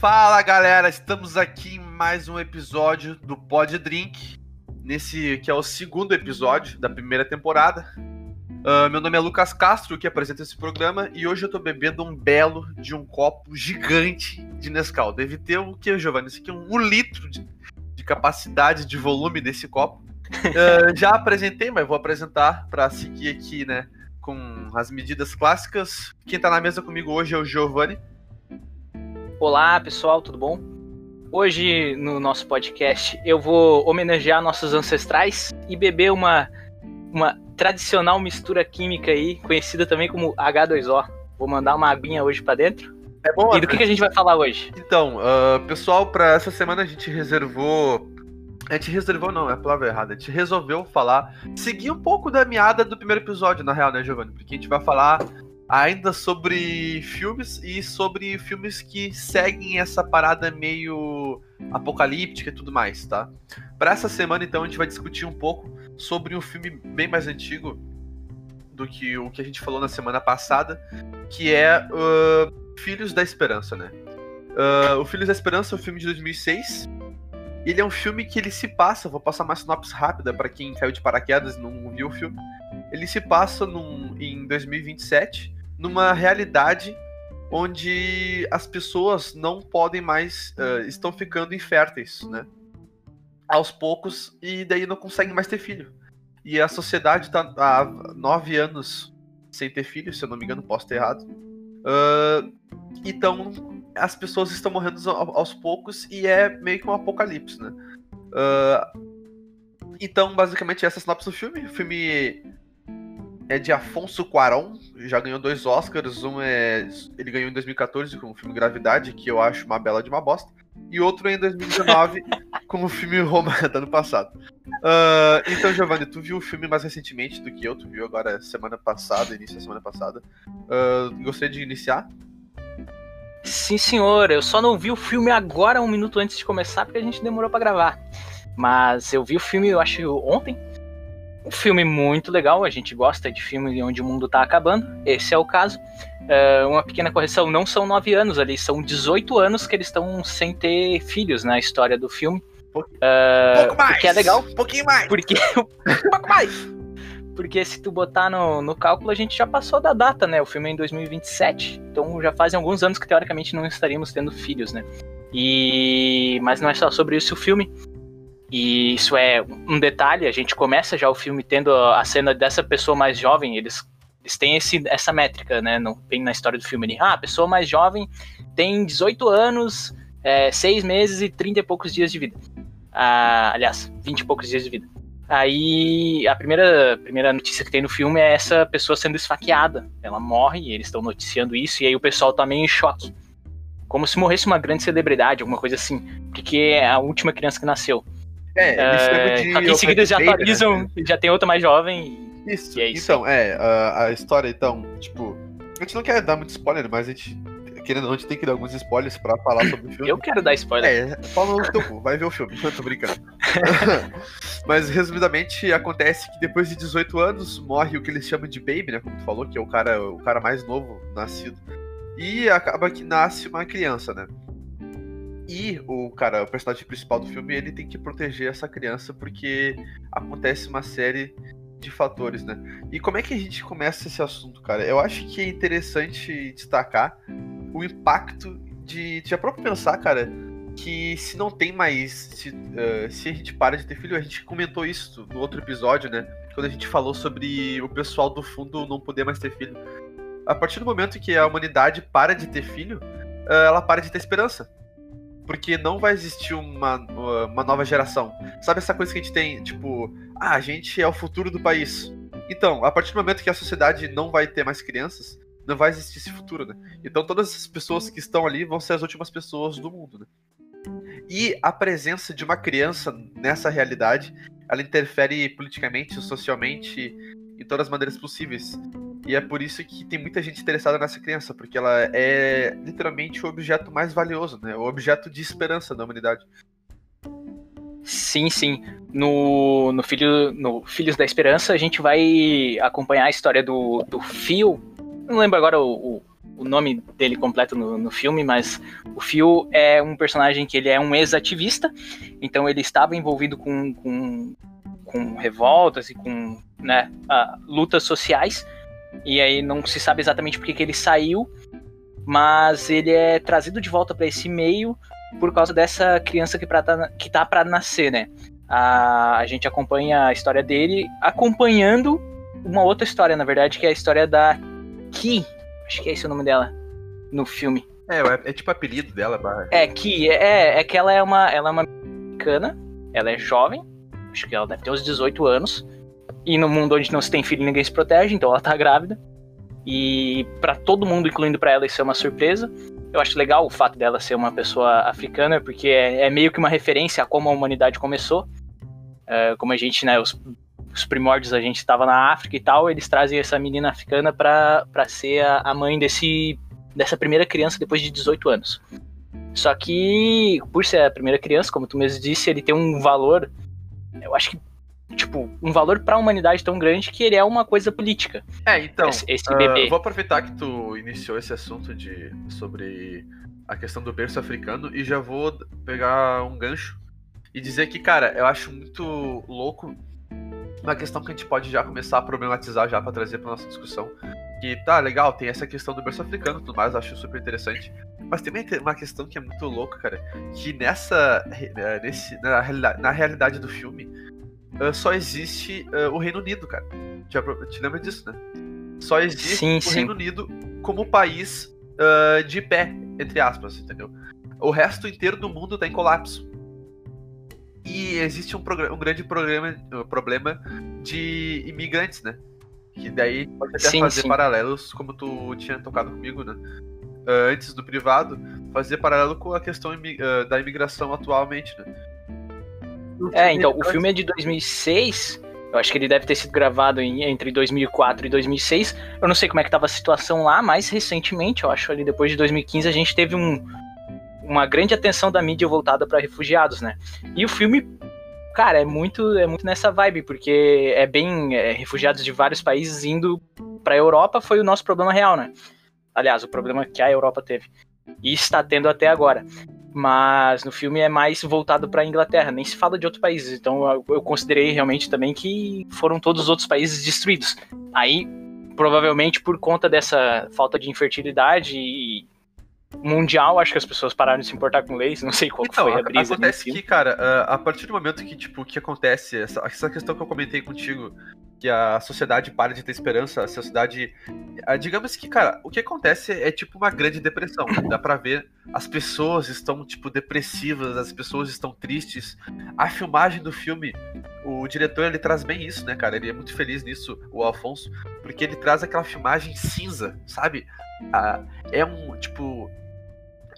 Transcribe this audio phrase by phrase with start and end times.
[0.00, 4.38] Fala galera, estamos aqui em mais um episódio do Pod Drink,
[4.84, 7.92] nesse que é o segundo episódio da primeira temporada.
[7.98, 12.04] Uh, meu nome é Lucas Castro, que apresenta esse programa, e hoje eu tô bebendo
[12.04, 15.12] um belo de um copo gigante de Nescau.
[15.12, 16.28] Deve ter o que, Giovanni?
[16.28, 17.44] Isso aqui é um, um litro de,
[17.96, 20.00] de, capacidade de volume desse copo.
[20.28, 23.88] Uh, já apresentei, mas vou apresentar para seguir aqui, né,
[24.20, 26.14] com as medidas clássicas.
[26.24, 27.98] Quem tá na mesa comigo hoje é o Giovanni.
[29.40, 30.58] Olá, pessoal, tudo bom?
[31.30, 36.48] Hoje no nosso podcast eu vou homenagear nossos ancestrais e beber uma,
[37.12, 41.06] uma tradicional mistura química aí, conhecida também como H2O.
[41.38, 42.92] Vou mandar uma aguinha hoje para dentro.
[43.24, 43.56] É bom.
[43.56, 44.72] E do que, que, a gente vai falar hoje?
[44.76, 48.10] Então, uh, pessoal, para essa semana a gente reservou.
[48.68, 50.14] A gente reservou, não, é a palavra errada.
[50.14, 54.02] A gente resolveu falar, seguir um pouco da meada do primeiro episódio, na real, né,
[54.02, 54.32] Giovanni?
[54.32, 55.20] Porque a gente vai falar
[55.68, 63.04] ainda sobre filmes e sobre filmes que seguem essa parada meio apocalíptica e tudo mais,
[63.04, 63.28] tá?
[63.78, 67.26] Para essa semana, então, a gente vai discutir um pouco sobre um filme bem mais
[67.26, 67.78] antigo
[68.72, 70.80] do que o que a gente falou na semana passada,
[71.28, 73.90] que é uh, Filhos da Esperança, né?
[74.50, 76.88] Uh, o Filhos da Esperança é um filme de 2006.
[77.66, 80.72] Ele é um filme que ele se passa, vou passar uma sinopse rápida para quem
[80.74, 82.38] caiu de paraquedas e não viu o filme.
[82.90, 86.96] Ele se passa num, em 2027 numa realidade
[87.50, 92.46] onde as pessoas não podem mais uh, estão ficando inférteis, né?
[93.48, 95.92] Aos poucos e daí não conseguem mais ter filho.
[96.44, 97.84] E a sociedade está há
[98.14, 99.14] nove anos
[99.50, 101.22] sem ter filho, se eu não me engano, posso ter errado.
[101.22, 102.52] Uh,
[103.04, 103.52] então
[103.94, 107.72] as pessoas estão morrendo aos poucos e é meio que um apocalipse, né?
[108.12, 109.08] Uh,
[110.00, 111.64] então, basicamente, essa é a sinopse do filme.
[111.64, 112.42] O filme
[113.48, 116.22] é de Afonso Cuarón, já ganhou dois Oscars.
[116.22, 116.86] Um é.
[117.16, 120.20] Ele ganhou em 2014 com o filme Gravidade, que eu acho uma bela de uma
[120.20, 120.52] bosta.
[120.90, 122.22] E outro é em 2019
[122.68, 124.38] com o filme Roma do ano passado.
[124.66, 128.40] Uh, então, Giovanni, tu viu o filme mais recentemente do que eu, tu viu agora
[128.40, 130.22] semana passada, início da semana passada.
[130.46, 132.08] Uh, gostaria de iniciar?
[133.44, 134.30] Sim, senhor.
[134.30, 137.22] Eu só não vi o filme agora, um minuto antes de começar, porque a gente
[137.22, 137.98] demorou para gravar.
[138.56, 140.56] Mas eu vi o filme, eu acho, ontem,
[141.48, 145.32] um filme muito legal, a gente gosta de filme onde o mundo está acabando, esse
[145.34, 145.78] é o caso.
[145.78, 150.22] Uh, uma pequena correção, não são nove anos ali, são 18 anos que eles estão
[150.22, 152.42] sem ter filhos na história do filme.
[152.74, 152.84] Uh,
[153.56, 153.98] pouco mais!
[153.98, 154.40] Que é legal.
[154.40, 155.08] Um pouquinho mais!
[155.08, 156.68] Porque, um pouco mais!
[157.34, 160.42] Porque se tu botar no, no cálculo, a gente já passou da data, né?
[160.42, 164.30] O filme é em 2027, então já fazem alguns anos que teoricamente não estaríamos tendo
[164.30, 164.84] filhos, né?
[165.32, 166.38] E...
[166.42, 167.72] Mas não é só sobre isso o filme.
[168.50, 172.62] E isso é um detalhe, a gente começa já o filme tendo a cena dessa
[172.62, 173.86] pessoa mais jovem, eles,
[174.22, 177.18] eles têm esse, essa métrica, né, no, bem na história do filme, de, ah, a
[177.18, 178.08] pessoa mais jovem
[178.56, 182.38] tem 18 anos, é, 6 meses e 30 e poucos dias de vida.
[182.90, 184.88] Ah, aliás, 20 e poucos dias de vida.
[185.28, 189.86] Aí a primeira, primeira notícia que tem no filme é essa pessoa sendo esfaqueada.
[190.02, 193.14] Ela morre eles estão noticiando isso, e aí o pessoal tá meio em choque.
[193.86, 196.00] Como se morresse uma grande celebridade, alguma coisa assim.
[196.32, 198.02] Porque é a última criança que nasceu.
[198.58, 200.88] É, eles é, de em seguida já atualizam, né?
[201.06, 202.28] já tem outra mais jovem.
[202.46, 203.04] Isso, é isso.
[203.04, 205.36] Então, é, a, a, história, então, tipo.
[205.78, 207.36] A gente não quer dar muito spoiler, mas a gente.
[207.84, 210.10] Querendo ou não, a gente tem que dar alguns spoilers pra falar sobre o filme.
[210.10, 210.90] Eu quero dar spoiler.
[210.90, 213.14] É, fala no teu cu, vai ver o filme, eu tô brincando.
[214.66, 218.92] mas, resumidamente, acontece que depois de 18 anos morre o que eles chamam de baby,
[218.92, 219.00] né?
[219.00, 221.56] Como tu falou, que é o cara, o cara mais novo nascido.
[222.18, 224.26] E acaba que nasce uma criança, né?
[225.48, 229.74] E o cara, o personagem principal do filme, ele tem que proteger essa criança porque
[230.12, 231.34] acontece uma série
[231.80, 232.58] de fatores, né?
[232.92, 234.84] E como é que a gente começa esse assunto, cara?
[234.84, 237.16] Eu acho que é interessante destacar
[237.72, 240.30] o impacto de, já próprio pensar, cara,
[240.76, 244.20] que se não tem mais, se, uh, se a gente para de ter filho, a
[244.20, 246.22] gente comentou isso no outro episódio, né?
[246.54, 249.74] Quando a gente falou sobre o pessoal do fundo não poder mais ter filho.
[250.46, 254.12] A partir do momento que a humanidade para de ter filho, uh, ela para de
[254.12, 254.70] ter esperança
[255.48, 256.96] porque não vai existir uma,
[257.46, 258.30] uma nova geração.
[258.60, 261.58] Sabe essa coisa que a gente tem, tipo, ah, a gente é o futuro do
[261.58, 262.12] país.
[262.50, 265.88] Então, a partir do momento que a sociedade não vai ter mais crianças, não vai
[265.88, 266.76] existir esse futuro, né?
[267.02, 270.26] Então todas as pessoas que estão ali vão ser as últimas pessoas do mundo, né?
[271.30, 274.34] E a presença de uma criança nessa realidade,
[274.68, 277.16] ela interfere politicamente, socialmente,
[277.58, 278.78] em todas as maneiras possíveis.
[279.28, 283.44] E é por isso que tem muita gente interessada nessa criança, porque ela é literalmente
[283.44, 284.74] o objeto mais valioso, né?
[284.74, 286.46] O objeto de esperança da humanidade.
[288.02, 288.82] Sim, sim.
[289.12, 294.18] No, no, Filho, no Filhos da Esperança, a gente vai acompanhar a história do, do
[294.18, 294.80] Phil.
[295.26, 296.22] Não lembro agora o, o,
[296.56, 298.80] o nome dele completo no, no filme, mas
[299.14, 301.92] o Phil é um personagem que ele é um ex-ativista,
[302.40, 304.56] então ele estava envolvido com, com,
[305.04, 308.66] com revoltas e com né, uh, lutas sociais,
[309.24, 311.50] e aí não se sabe exatamente por que ele saiu,
[312.26, 314.96] mas ele é trazido de volta para esse meio
[315.40, 318.28] por causa dessa criança que, pra, tá, que tá para nascer, né?
[318.68, 322.20] A, a gente acompanha a história dele acompanhando
[322.64, 324.58] uma outra história, na verdade, que é a história da
[325.10, 325.44] Ki,
[325.86, 326.72] acho que é esse o nome dela,
[327.32, 327.86] no filme.
[328.10, 329.38] É, é, é tipo apelido dela.
[329.38, 329.68] Barra.
[329.70, 332.76] É, Ki, é, é que ela é uma, ela é uma americana,
[333.12, 333.82] ela é jovem,
[334.32, 335.86] acho que ela deve ter uns 18 anos,
[336.48, 339.20] e no mundo onde não se tem filho ninguém se protege, então ela tá grávida.
[339.86, 342.72] E para todo mundo, incluindo para ela, isso é uma surpresa.
[343.12, 346.58] Eu acho legal o fato dela ser uma pessoa africana, porque é, é meio que
[346.58, 348.48] uma referência a como a humanidade começou.
[349.24, 350.40] Uh, como a gente, né, os,
[350.90, 355.04] os primórdios a gente estava na África e tal, eles trazem essa menina africana para
[355.06, 356.58] ser a, a mãe desse,
[356.96, 358.80] dessa primeira criança depois de 18 anos.
[359.54, 363.50] Só que, por ser a primeira criança, como tu mesmo disse, ele tem um valor,
[364.22, 364.60] eu acho que
[365.16, 368.44] tipo, um valor para a humanidade tão grande que ele é uma coisa política.
[368.66, 369.86] É, então, esse, esse bebê.
[369.86, 373.26] Uh, vou aproveitar que tu iniciou esse assunto de sobre
[373.66, 375.52] a questão do berço africano e já vou
[375.84, 376.98] pegar um gancho
[377.54, 379.94] e dizer que, cara, eu acho muito louco
[380.82, 383.66] uma questão que a gente pode já começar a problematizar já para trazer para nossa
[383.66, 384.10] discussão.
[384.60, 387.92] Que tá legal, tem essa questão do berço africano e tudo mais, acho super interessante.
[388.20, 390.22] Mas também tem uma questão que é muito louca, cara,
[390.54, 392.62] que nessa eh, nesse, na,
[392.98, 394.08] na realidade do filme,
[394.74, 396.84] uh, só existe uh, o Reino Unido, cara.
[397.28, 398.38] Já te lembra disso, né?
[399.00, 399.94] Só existe sim, o sim.
[399.94, 400.48] Reino Unido
[400.82, 404.10] como país uh, de pé, entre aspas, entendeu?
[404.60, 406.48] O resto inteiro do mundo tá em colapso.
[407.84, 409.74] E existe um, um grande problema,
[410.10, 410.60] problema
[411.02, 412.36] de imigrantes, né?
[412.92, 416.56] Que daí pode até sim, fazer paralelos, como tu tinha tocado comigo, né?
[417.50, 418.40] antes do privado,
[418.72, 419.92] fazer paralelo com a questão
[420.48, 421.94] da imigração atualmente, né?
[423.32, 425.40] É, então, o filme é de 2006.
[425.72, 428.96] Eu acho que ele deve ter sido gravado em, entre 2004 e 2006.
[429.20, 432.04] Eu não sei como é que estava a situação lá, mas recentemente, eu acho ali
[432.04, 433.64] depois de 2015, a gente teve um,
[434.42, 436.96] uma grande atenção da mídia voltada para refugiados, né?
[437.36, 437.86] E o filme,
[438.54, 443.04] cara, é muito, é muito nessa vibe, porque é bem é, refugiados de vários países
[443.04, 443.38] indo
[443.84, 445.52] para a Europa foi o nosso problema real, né?
[446.14, 447.66] Aliás, o problema que a Europa teve
[448.22, 449.44] e está tendo até agora
[449.98, 453.58] mas no filme é mais voltado para a Inglaterra, nem se fala de outros países.
[453.58, 457.56] Então eu considerei realmente também que foram todos os outros países destruídos.
[457.92, 458.26] Aí,
[458.76, 462.28] provavelmente por conta dessa falta de infertilidade e
[463.02, 465.84] mundial, acho que as pessoas pararam de se importar com leis, não sei qual então,
[465.84, 466.34] foi a brisa.
[466.34, 470.22] Acontece que, cara, a partir do momento que, tipo, que acontece, essa, essa questão que
[470.22, 471.12] eu comentei contigo,
[471.58, 474.14] que a sociedade para de ter esperança, a sociedade.
[474.80, 477.66] Digamos que, cara, o que acontece é tipo uma grande depressão.
[477.88, 482.36] Dá pra ver, as pessoas estão, tipo, depressivas, as pessoas estão tristes.
[482.76, 483.92] A filmagem do filme,
[484.44, 486.16] o diretor ele traz bem isso, né, cara?
[486.16, 487.90] Ele é muito feliz nisso, o Alfonso,
[488.22, 490.66] porque ele traz aquela filmagem cinza, sabe?
[491.12, 492.70] Ah, é um, tipo.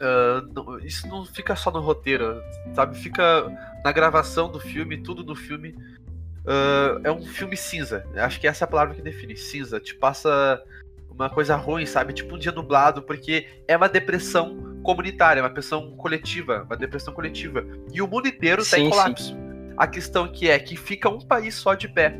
[0.02, 2.42] Uh, isso não fica só no roteiro,
[2.74, 2.96] sabe?
[2.96, 3.44] Fica
[3.84, 5.74] na gravação do filme, tudo no filme
[6.44, 8.04] Uh, é um filme cinza.
[8.16, 9.36] Acho que essa é a palavra que define.
[9.36, 9.78] Cinza.
[9.80, 10.62] Te passa
[11.10, 12.12] uma coisa ruim, sabe?
[12.12, 17.64] Tipo um dia nublado, porque é uma depressão comunitária, uma depressão coletiva, uma depressão coletiva.
[17.92, 19.28] E o mundo inteiro está em colapso.
[19.28, 19.74] Sim.
[19.76, 22.18] A questão que é que fica um país só de pé,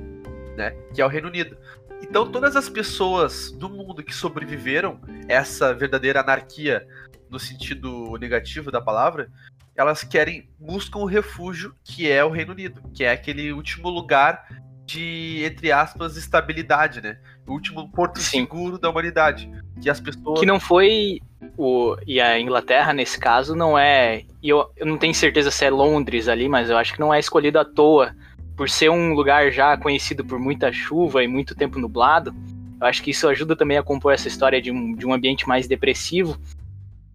[0.57, 0.71] né?
[0.95, 1.57] Que é o Reino Unido.
[2.03, 6.87] Então todas as pessoas do mundo que sobreviveram essa verdadeira anarquia
[7.29, 9.31] no sentido negativo da palavra,
[9.77, 14.47] elas querem, buscam o refúgio que é o Reino Unido, que é aquele último lugar
[14.91, 17.19] de, entre aspas, estabilidade, né?
[17.47, 18.41] O último porto Sim.
[18.41, 19.51] seguro da humanidade.
[19.81, 20.41] Que as pessoas.
[20.41, 21.21] Que não foi.
[21.57, 24.25] O, e a Inglaterra, nesse caso, não é.
[24.43, 27.15] E eu, eu não tenho certeza se é Londres ali, mas eu acho que não
[27.15, 28.15] é escolhido à toa.
[28.57, 32.35] Por ser um lugar já conhecido por muita chuva e muito tempo nublado,
[32.81, 35.49] eu acho que isso ajuda também a compor essa história de um, de um ambiente
[35.49, 36.39] mais depressivo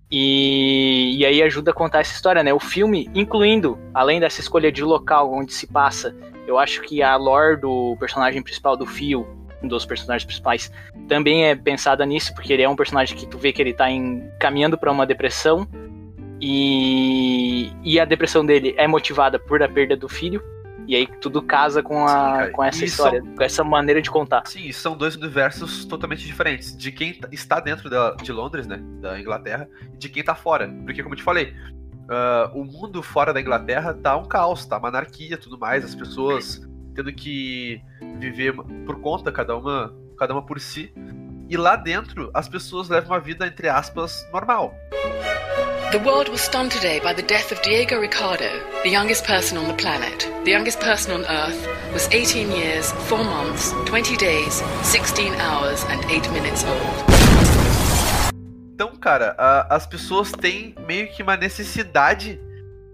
[0.09, 2.53] e, e aí ajuda a contar essa história, né?
[2.53, 6.15] O filme, incluindo, além dessa escolha de local onde se passa,
[6.47, 9.27] eu acho que a lore do personagem principal do Fio,
[9.63, 10.71] um dos personagens principais,
[11.07, 13.89] também é pensada nisso, porque ele é um personagem que tu vê que ele tá
[13.89, 15.67] em, caminhando para uma depressão.
[16.39, 20.43] E, e a depressão dele é motivada por a perda do filho.
[20.87, 23.35] E aí tudo casa com, a, Sim, com essa história, são...
[23.35, 24.43] com essa maneira de contar.
[24.45, 26.75] Sim, são dois universos totalmente diferentes.
[26.75, 28.79] De quem tá, está dentro da, de Londres, né?
[29.01, 30.67] Da Inglaterra, e de quem está fora.
[30.85, 31.53] Porque, como eu te falei,
[32.05, 35.95] uh, o mundo fora da Inglaterra tá um caos, tá uma anarquia tudo mais, as
[35.95, 36.61] pessoas
[36.93, 37.81] tendo que
[38.19, 38.53] viver
[38.85, 40.93] por conta, cada uma, cada uma por si.
[41.49, 44.73] E lá dentro, as pessoas levam uma vida, entre aspas, normal.
[45.95, 48.49] The world was stunned today by the death of Diego Ricardo,
[48.83, 50.29] the youngest person on the planet.
[50.43, 56.03] The youngest person on Earth was 18 years, 4 months, 20 days, 16 hours and
[56.11, 56.83] 8 minutes old.
[58.73, 62.41] Então, cara, a, as pessoas têm meio que uma necessidade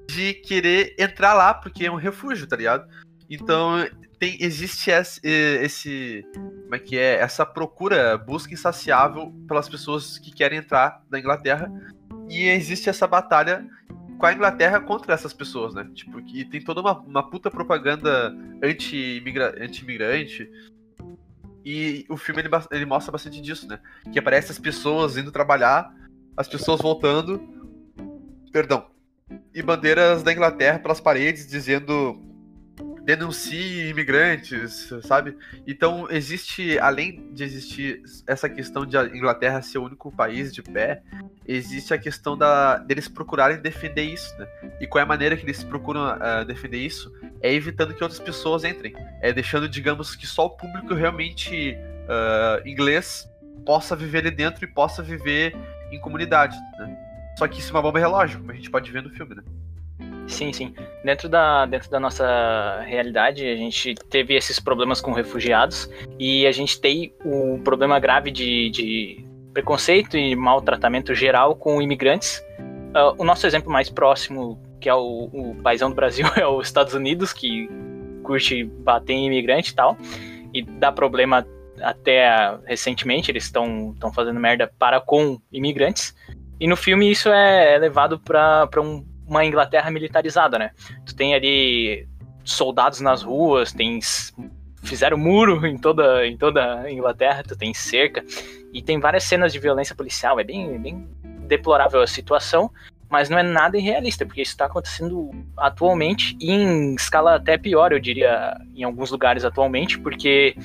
[0.08, 2.88] de querer entrar lá, porque é um refúgio, tá ligado?
[3.28, 3.84] Então,
[4.20, 7.16] tem, existe esse, esse, Como é que é?
[7.16, 11.68] Essa procura, busca insaciável pelas pessoas que querem entrar na Inglaterra.
[12.32, 13.68] E existe essa batalha
[14.18, 15.86] com a Inglaterra contra essas pessoas, né?
[15.94, 18.34] Tipo, que tem toda uma, uma puta propaganda
[18.64, 19.62] anti-imigrante.
[19.62, 20.50] Anti
[21.66, 23.80] e o filme ele, ele mostra bastante disso, né?
[24.12, 25.94] Que aparece as pessoas indo trabalhar,
[26.38, 27.42] as pessoas voltando.
[28.52, 28.88] Perdão.
[29.54, 32.31] E bandeiras da Inglaterra pelas paredes dizendo
[33.04, 35.36] denuncie imigrantes, sabe?
[35.66, 40.62] Então existe, além de existir essa questão de a Inglaterra ser o único país de
[40.62, 41.02] pé,
[41.48, 44.48] existe a questão da deles procurarem defender isso, né?
[44.80, 47.12] E qual é a maneira que eles procuram uh, defender isso?
[47.42, 52.68] É evitando que outras pessoas entrem, é deixando, digamos, que só o público realmente uh,
[52.68, 53.28] inglês
[53.66, 55.56] possa viver ali dentro e possa viver
[55.92, 56.98] em comunidade, né?
[57.38, 59.44] Só que isso é uma bomba relógio, como a gente pode ver no filme, né?
[60.28, 60.74] Sim, sim.
[61.04, 66.52] Dentro da, dentro da nossa realidade, a gente teve esses problemas com refugiados e a
[66.52, 72.42] gente tem o um problema grave de, de preconceito e maltratamento geral com imigrantes.
[72.96, 76.68] Uh, o nosso exemplo mais próximo, que é o, o paizão do Brasil, é os
[76.68, 77.70] Estados Unidos, que
[78.24, 79.98] curte bater em imigrante e tal,
[80.54, 81.46] e dá problema
[81.82, 86.16] até recentemente, eles estão fazendo merda para com imigrantes.
[86.60, 90.72] E no filme isso é, é levado para um uma Inglaterra militarizada, né?
[91.06, 92.06] Tu tem ali
[92.44, 93.98] soldados nas ruas, tem
[94.84, 98.24] fizeram muro em toda em toda a Inglaterra, tu tem cerca
[98.74, 101.08] e tem várias cenas de violência policial, é bem bem
[101.48, 102.70] deplorável a situação,
[103.10, 108.00] mas não é nada irrealista, porque isso está acontecendo atualmente em escala até pior, eu
[108.00, 110.56] diria, em alguns lugares atualmente, porque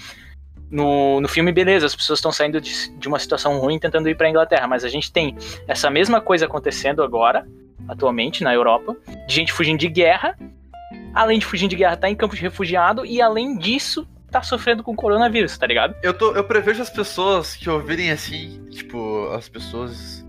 [0.71, 4.17] no, no filme, beleza, as pessoas estão saindo de, de uma situação ruim tentando ir
[4.17, 5.37] para a Inglaterra, mas a gente tem
[5.69, 7.47] essa mesma coisa acontecendo agora,
[7.89, 10.37] atualmente na Europa, de gente fugindo de guerra.
[11.15, 14.83] Além de fugir de guerra, tá em campo de refugiado e além disso, tá sofrendo
[14.83, 15.95] com coronavírus, tá ligado?
[16.03, 20.27] Eu, tô, eu prevejo as pessoas que ouvirem assim, tipo, as pessoas,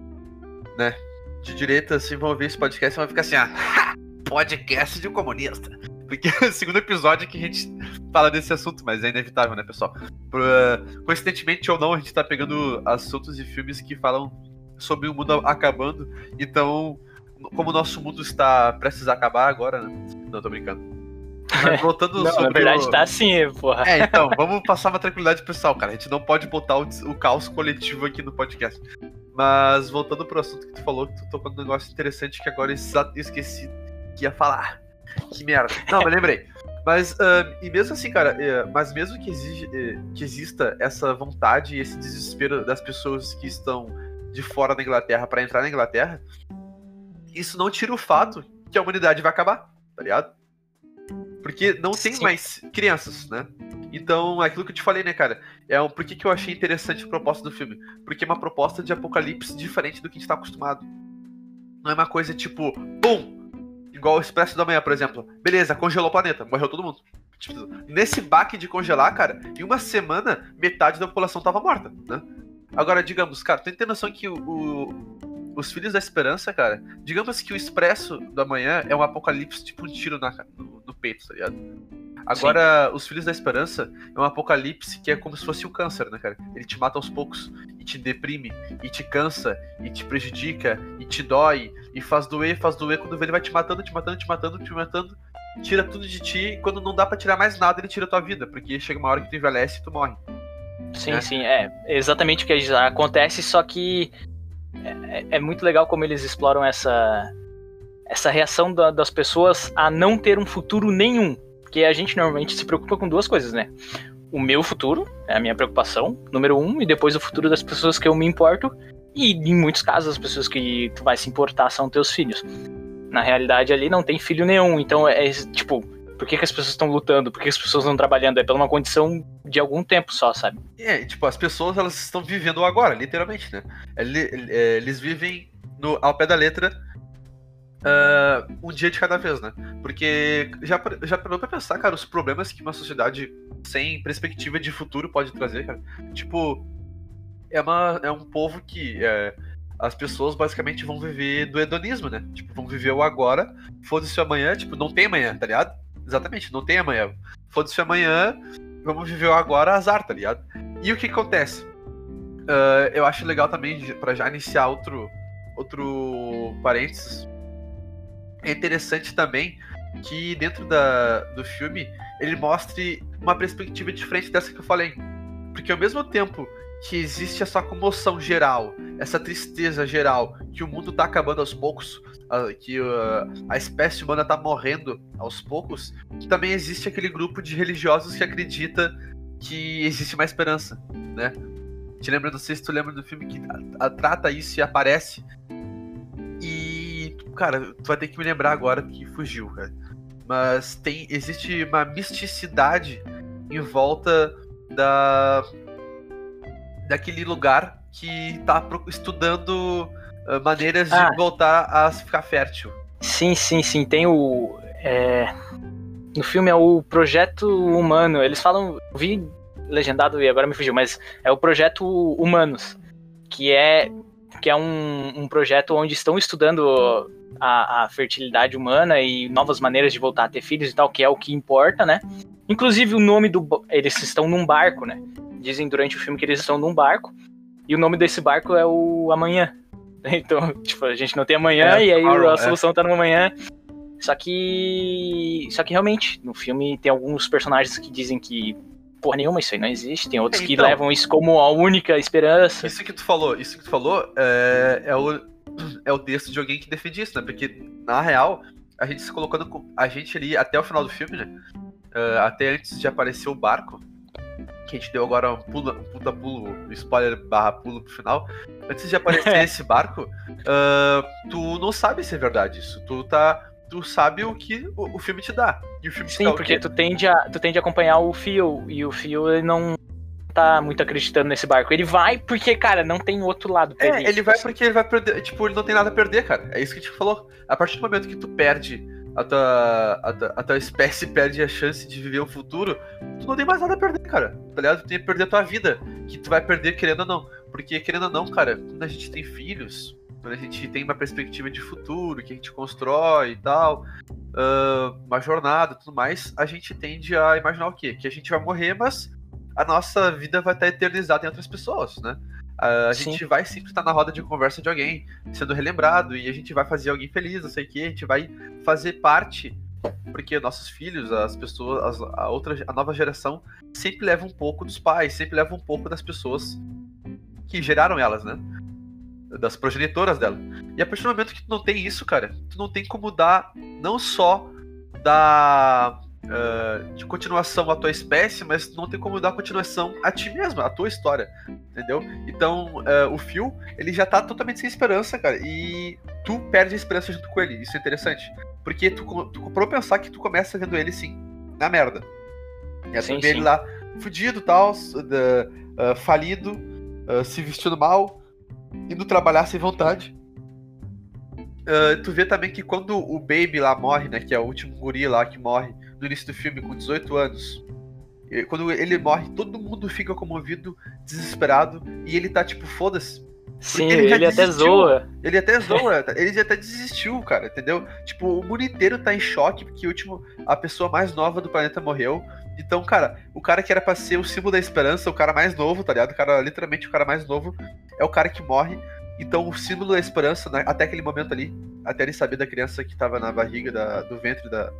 [0.77, 0.95] né,
[1.43, 5.13] de direita, assim, vão ouvir esse podcast e vão ficar assim, ah, podcast de um
[5.13, 5.69] comunista.
[6.07, 7.69] Porque é o segundo episódio que a gente
[8.13, 9.93] fala desse assunto, mas é inevitável, né, pessoal?
[10.31, 14.31] Por, uh, coincidentemente ou não, a gente tá pegando assuntos e filmes que falam
[14.77, 16.09] sobre o mundo acabando.
[16.39, 16.97] Então,
[17.55, 19.93] como o nosso mundo está prestes a acabar agora, né?
[20.31, 20.81] Não, tô brincando.
[21.63, 22.45] Mas voltando não, sobre.
[22.45, 22.89] Na verdade, o...
[22.89, 23.83] tá assim, porra.
[23.87, 25.91] É, então, vamos passar uma tranquilidade pessoal, cara.
[25.91, 28.81] A gente não pode botar o, o caos coletivo aqui no podcast.
[29.33, 32.71] Mas voltando pro assunto que tu falou, que tu tocou um negócio interessante que agora
[32.71, 32.75] eu
[33.15, 33.69] esqueci
[34.15, 34.81] que ia falar.
[35.31, 35.73] Que merda.
[35.89, 36.45] Não, mas lembrei.
[36.85, 41.13] Mas, uh, e mesmo assim, cara, uh, mas mesmo que, exige, uh, que exista essa
[41.13, 43.87] vontade e esse desespero das pessoas que estão
[44.31, 46.21] de fora da Inglaterra para entrar na Inglaterra,
[47.39, 50.35] isso não tira o fato que a humanidade vai acabar, tá ligado?
[51.41, 52.23] Porque não tem Sim.
[52.23, 53.47] mais crianças, né?
[53.91, 55.41] Então, aquilo que eu te falei, né, cara?
[55.67, 57.79] É um, por que, que eu achei interessante a proposta do filme?
[58.05, 60.85] Porque é uma proposta de apocalipse diferente do que a gente tá acostumado.
[61.83, 63.37] Não é uma coisa tipo, pum!
[63.93, 65.27] Igual o Expresso da Manhã, por exemplo.
[65.41, 66.99] Beleza, congelou o planeta, morreu todo mundo.
[67.39, 72.21] Tipo, nesse baque de congelar, cara, em uma semana, metade da população tava morta, né?
[72.75, 76.81] Agora, digamos, cara, tem que ter noção que o, o os Filhos da Esperança, cara,
[76.99, 80.93] digamos que o Expresso da Manhã é um apocalipse, tipo um tiro na, no, no
[80.93, 81.55] peito, tá ligado?
[82.27, 82.95] Agora, Sim.
[82.95, 86.11] os Filhos da Esperança é um apocalipse que é como se fosse o um câncer,
[86.11, 86.37] né, cara?
[86.55, 88.51] Ele te mata aos poucos, e te deprime,
[88.83, 92.99] e te cansa, e te prejudica, e te dói, e faz doer, faz doer.
[92.99, 95.17] Quando ele vai te matando, te matando, te matando, te matando,
[95.63, 98.09] tira tudo de ti, e quando não dá para tirar mais nada, ele tira a
[98.09, 100.15] tua vida, porque chega uma hora que tu envelhece e tu morre.
[100.93, 101.21] Sim, né?
[101.21, 104.11] sim, é exatamente o que acontece, só que
[104.83, 107.31] é, é, muito legal como eles exploram essa,
[108.05, 111.35] essa reação da, das pessoas a não ter um futuro nenhum.
[111.61, 113.69] Porque a gente normalmente se preocupa com duas coisas, né?
[114.31, 117.97] O meu futuro, é a minha preocupação, número um, e depois o futuro das pessoas
[117.97, 118.71] que eu me importo.
[119.15, 122.43] E em muitos casos, as pessoas que tu vai se importar são teus filhos.
[123.09, 124.79] Na realidade, ali não tem filho nenhum.
[124.79, 125.83] Então, é tipo,
[126.17, 127.31] por que, que as pessoas estão lutando?
[127.31, 128.39] Por que as pessoas estão trabalhando?
[128.39, 130.59] É pela uma condição de algum tempo só, sabe?
[130.77, 133.63] É, tipo, as pessoas elas estão vivendo agora, literalmente, né?
[133.95, 136.71] É, eles vivem no, ao pé da letra
[137.81, 139.53] uh, um dia de cada vez, né?
[139.81, 143.31] Porque já, já parou pra pensar, cara, os problemas que uma sociedade
[143.63, 145.79] sem perspectiva de futuro pode trazer, cara?
[146.13, 146.65] Tipo,
[147.51, 149.35] é, uma, é um povo que é,
[149.79, 152.25] as pessoas basicamente vão viver do hedonismo, né?
[152.33, 155.86] Tipo, vão viver o agora, foda-se amanhã, tipo, não tem amanhã, tá ligado?
[156.07, 157.13] Exatamente, não tem amanhã.
[157.49, 158.35] Foda-se amanhã,
[158.83, 160.41] vamos viver agora, azar, tá ligado?
[160.81, 161.63] E o que acontece?
[161.63, 165.09] Uh, eu acho legal também, para já iniciar outro,
[165.57, 167.27] outro parênteses,
[168.43, 169.59] é interessante também
[170.03, 171.87] que dentro da, do filme
[172.21, 174.93] ele mostre uma perspectiva diferente dessa que eu falei.
[175.53, 176.47] Porque ao mesmo tempo
[176.83, 182.01] que existe essa comoção geral, essa tristeza geral, que o mundo tá acabando aos poucos,
[182.59, 182.77] que
[183.49, 185.93] a espécie humana tá morrendo aos poucos,
[186.29, 188.95] também existe aquele grupo de religiosos que acredita
[189.39, 190.81] que existe uma esperança,
[191.15, 191.33] né?
[192.01, 193.41] Te lembra, não sei se tu lembra do filme que
[193.97, 195.25] trata isso e aparece.
[196.39, 199.73] E, cara, tu vai ter que me lembrar agora que fugiu, cara.
[200.27, 203.01] Mas tem, existe uma misticidade
[203.49, 204.35] em volta
[204.69, 205.43] da
[206.87, 209.89] daquele lugar que tá estudando
[210.27, 211.09] uh, maneiras ah.
[211.09, 212.71] de voltar a ficar fértil.
[213.01, 213.85] Sim, sim, sim.
[213.85, 214.57] Tem o.
[214.83, 215.33] É...
[216.15, 218.23] No filme é o Projeto Humano.
[218.23, 218.77] Eles falam.
[218.95, 219.23] Vi
[219.69, 222.77] legendado e agora me fugiu, mas é o Projeto Humanos.
[223.29, 223.91] Que é,
[224.41, 229.91] que é um, um projeto onde estão estudando a, a, fertilidade humana e novas maneiras
[229.91, 231.99] de voltar a ter filhos e tal, que é o que importa, né?
[232.47, 233.65] Inclusive o nome do.
[233.69, 235.01] Eles estão num barco, né?
[235.47, 237.13] Dizem durante o filme que eles estão num barco.
[237.67, 239.53] E o nome desse barco é o Amanhã.
[240.05, 242.37] Então, tipo, a gente não tem amanhã é, e aí a é.
[242.37, 243.31] solução tá no amanhã.
[243.99, 245.47] Só que.
[245.51, 248.55] Só que realmente, no filme tem alguns personagens que dizem que.
[249.01, 250.09] Porra nenhuma, isso aí não existe.
[250.09, 252.65] Tem outros então, que levam isso como a única esperança.
[252.65, 255.21] Isso que tu falou, isso que tu falou é, é, o,
[255.85, 257.23] é o texto de alguém que defende isso, né?
[257.23, 258.41] Porque, na real,
[258.79, 259.65] a gente se colocando.
[259.75, 261.41] A gente ali até o final do filme, né?
[261.95, 263.79] Uh, até antes de aparecer o barco,
[264.67, 268.27] que a gente deu agora um, pulo, um puta pulo, spoiler barra pulo pro final.
[268.69, 272.83] Antes de aparecer esse barco, uh, tu não sabe se é verdade isso.
[272.85, 273.49] Tu tá.
[273.69, 275.59] Tu sabe o que o, o filme te dá.
[275.83, 278.85] E o filme Sim, porque tu tende, a, tu tende a acompanhar o Fio, e
[278.85, 279.75] o Fio ele não
[280.33, 281.73] tá muito acreditando nesse barco.
[281.73, 284.07] Ele vai porque, cara, não tem outro lado pra é, ele.
[284.07, 285.21] ele vai porque ele vai perder.
[285.21, 286.47] Tipo, ele não tem nada a perder, cara.
[286.51, 287.27] É isso que a gente falou.
[287.47, 291.41] A partir do momento que tu perde a tua, a tua, a tua espécie perde
[291.41, 292.79] a chance de viver o futuro,
[293.19, 294.29] tu não tem mais nada a perder, cara.
[294.53, 294.81] Tá ligado?
[294.83, 297.29] Tu tem que perder a tua vida, que tu vai perder querendo ou não.
[297.51, 300.93] Porque, querendo ou não, cara, quando a gente tem filhos, quando a gente tem uma
[300.93, 306.45] perspectiva de futuro, que a gente constrói e tal, uh, uma jornada tudo mais, a
[306.45, 307.95] gente tende a imaginar o quê?
[307.95, 309.11] Que a gente vai morrer, mas
[309.55, 312.15] a nossa vida vai estar eternizada em outras pessoas, né?
[312.57, 313.11] A Sim.
[313.11, 316.53] gente vai sempre estar na roda de conversa de alguém, sendo relembrado, e a gente
[316.53, 318.29] vai fazer alguém feliz, não sei o que, a gente vai
[318.65, 319.55] fazer parte,
[320.11, 323.43] porque nossos filhos, as pessoas, a outra, a nova geração,
[323.73, 326.59] sempre leva um pouco dos pais, sempre leva um pouco das pessoas
[327.47, 328.39] que geraram elas, né?
[329.39, 330.37] Das progenitoras dela.
[330.75, 333.11] E a partir do momento que tu não tem isso, cara, tu não tem como
[333.11, 334.49] dar, não só
[335.03, 340.29] da uh, de continuação à tua espécie, mas não tem como dar continuação a ti
[340.29, 341.29] mesma, à tua história,
[341.71, 342.01] entendeu?
[342.27, 346.77] Então, uh, o Phil, ele já tá totalmente sem esperança, cara, e tu perde a
[346.77, 348.31] esperança junto com ele, isso é interessante.
[348.63, 351.17] Porque tu, tu comprou pensar que tu começa vendo ele, sim,
[351.59, 352.01] na merda.
[352.93, 353.63] E sim, vê ele lá,
[353.99, 356.59] fudido tal, uh, falido,
[357.23, 358.21] se vestindo mal,
[358.89, 360.16] indo trabalhar sem vontade.
[361.67, 364.19] Uh, tu vê também que quando o Baby lá morre, né?
[364.21, 367.65] Que é o último guri lá que morre no início do filme com 18 anos.
[368.49, 370.75] Quando ele morre, todo mundo fica comovido,
[371.05, 373.25] desesperado, e ele tá tipo, foda-se.
[373.59, 375.07] Sim, ele, ele até zoa.
[375.23, 377.87] Ele até zoa, ele até desistiu, cara, entendeu?
[378.05, 381.49] Tipo, o mundo inteiro tá em choque porque o último, a pessoa mais nova do
[381.49, 382.23] planeta morreu.
[382.59, 385.55] Então, cara, o cara que era pra ser o símbolo da esperança, o cara mais
[385.55, 386.11] novo, tá ligado?
[386.11, 387.55] O cara, literalmente, o cara mais novo
[387.99, 388.77] é o cara que morre.
[389.19, 391.53] Então, o símbolo da esperança, né, até aquele momento ali,
[391.83, 394.71] até ele saber da criança que tava na barriga, da, do ventre da,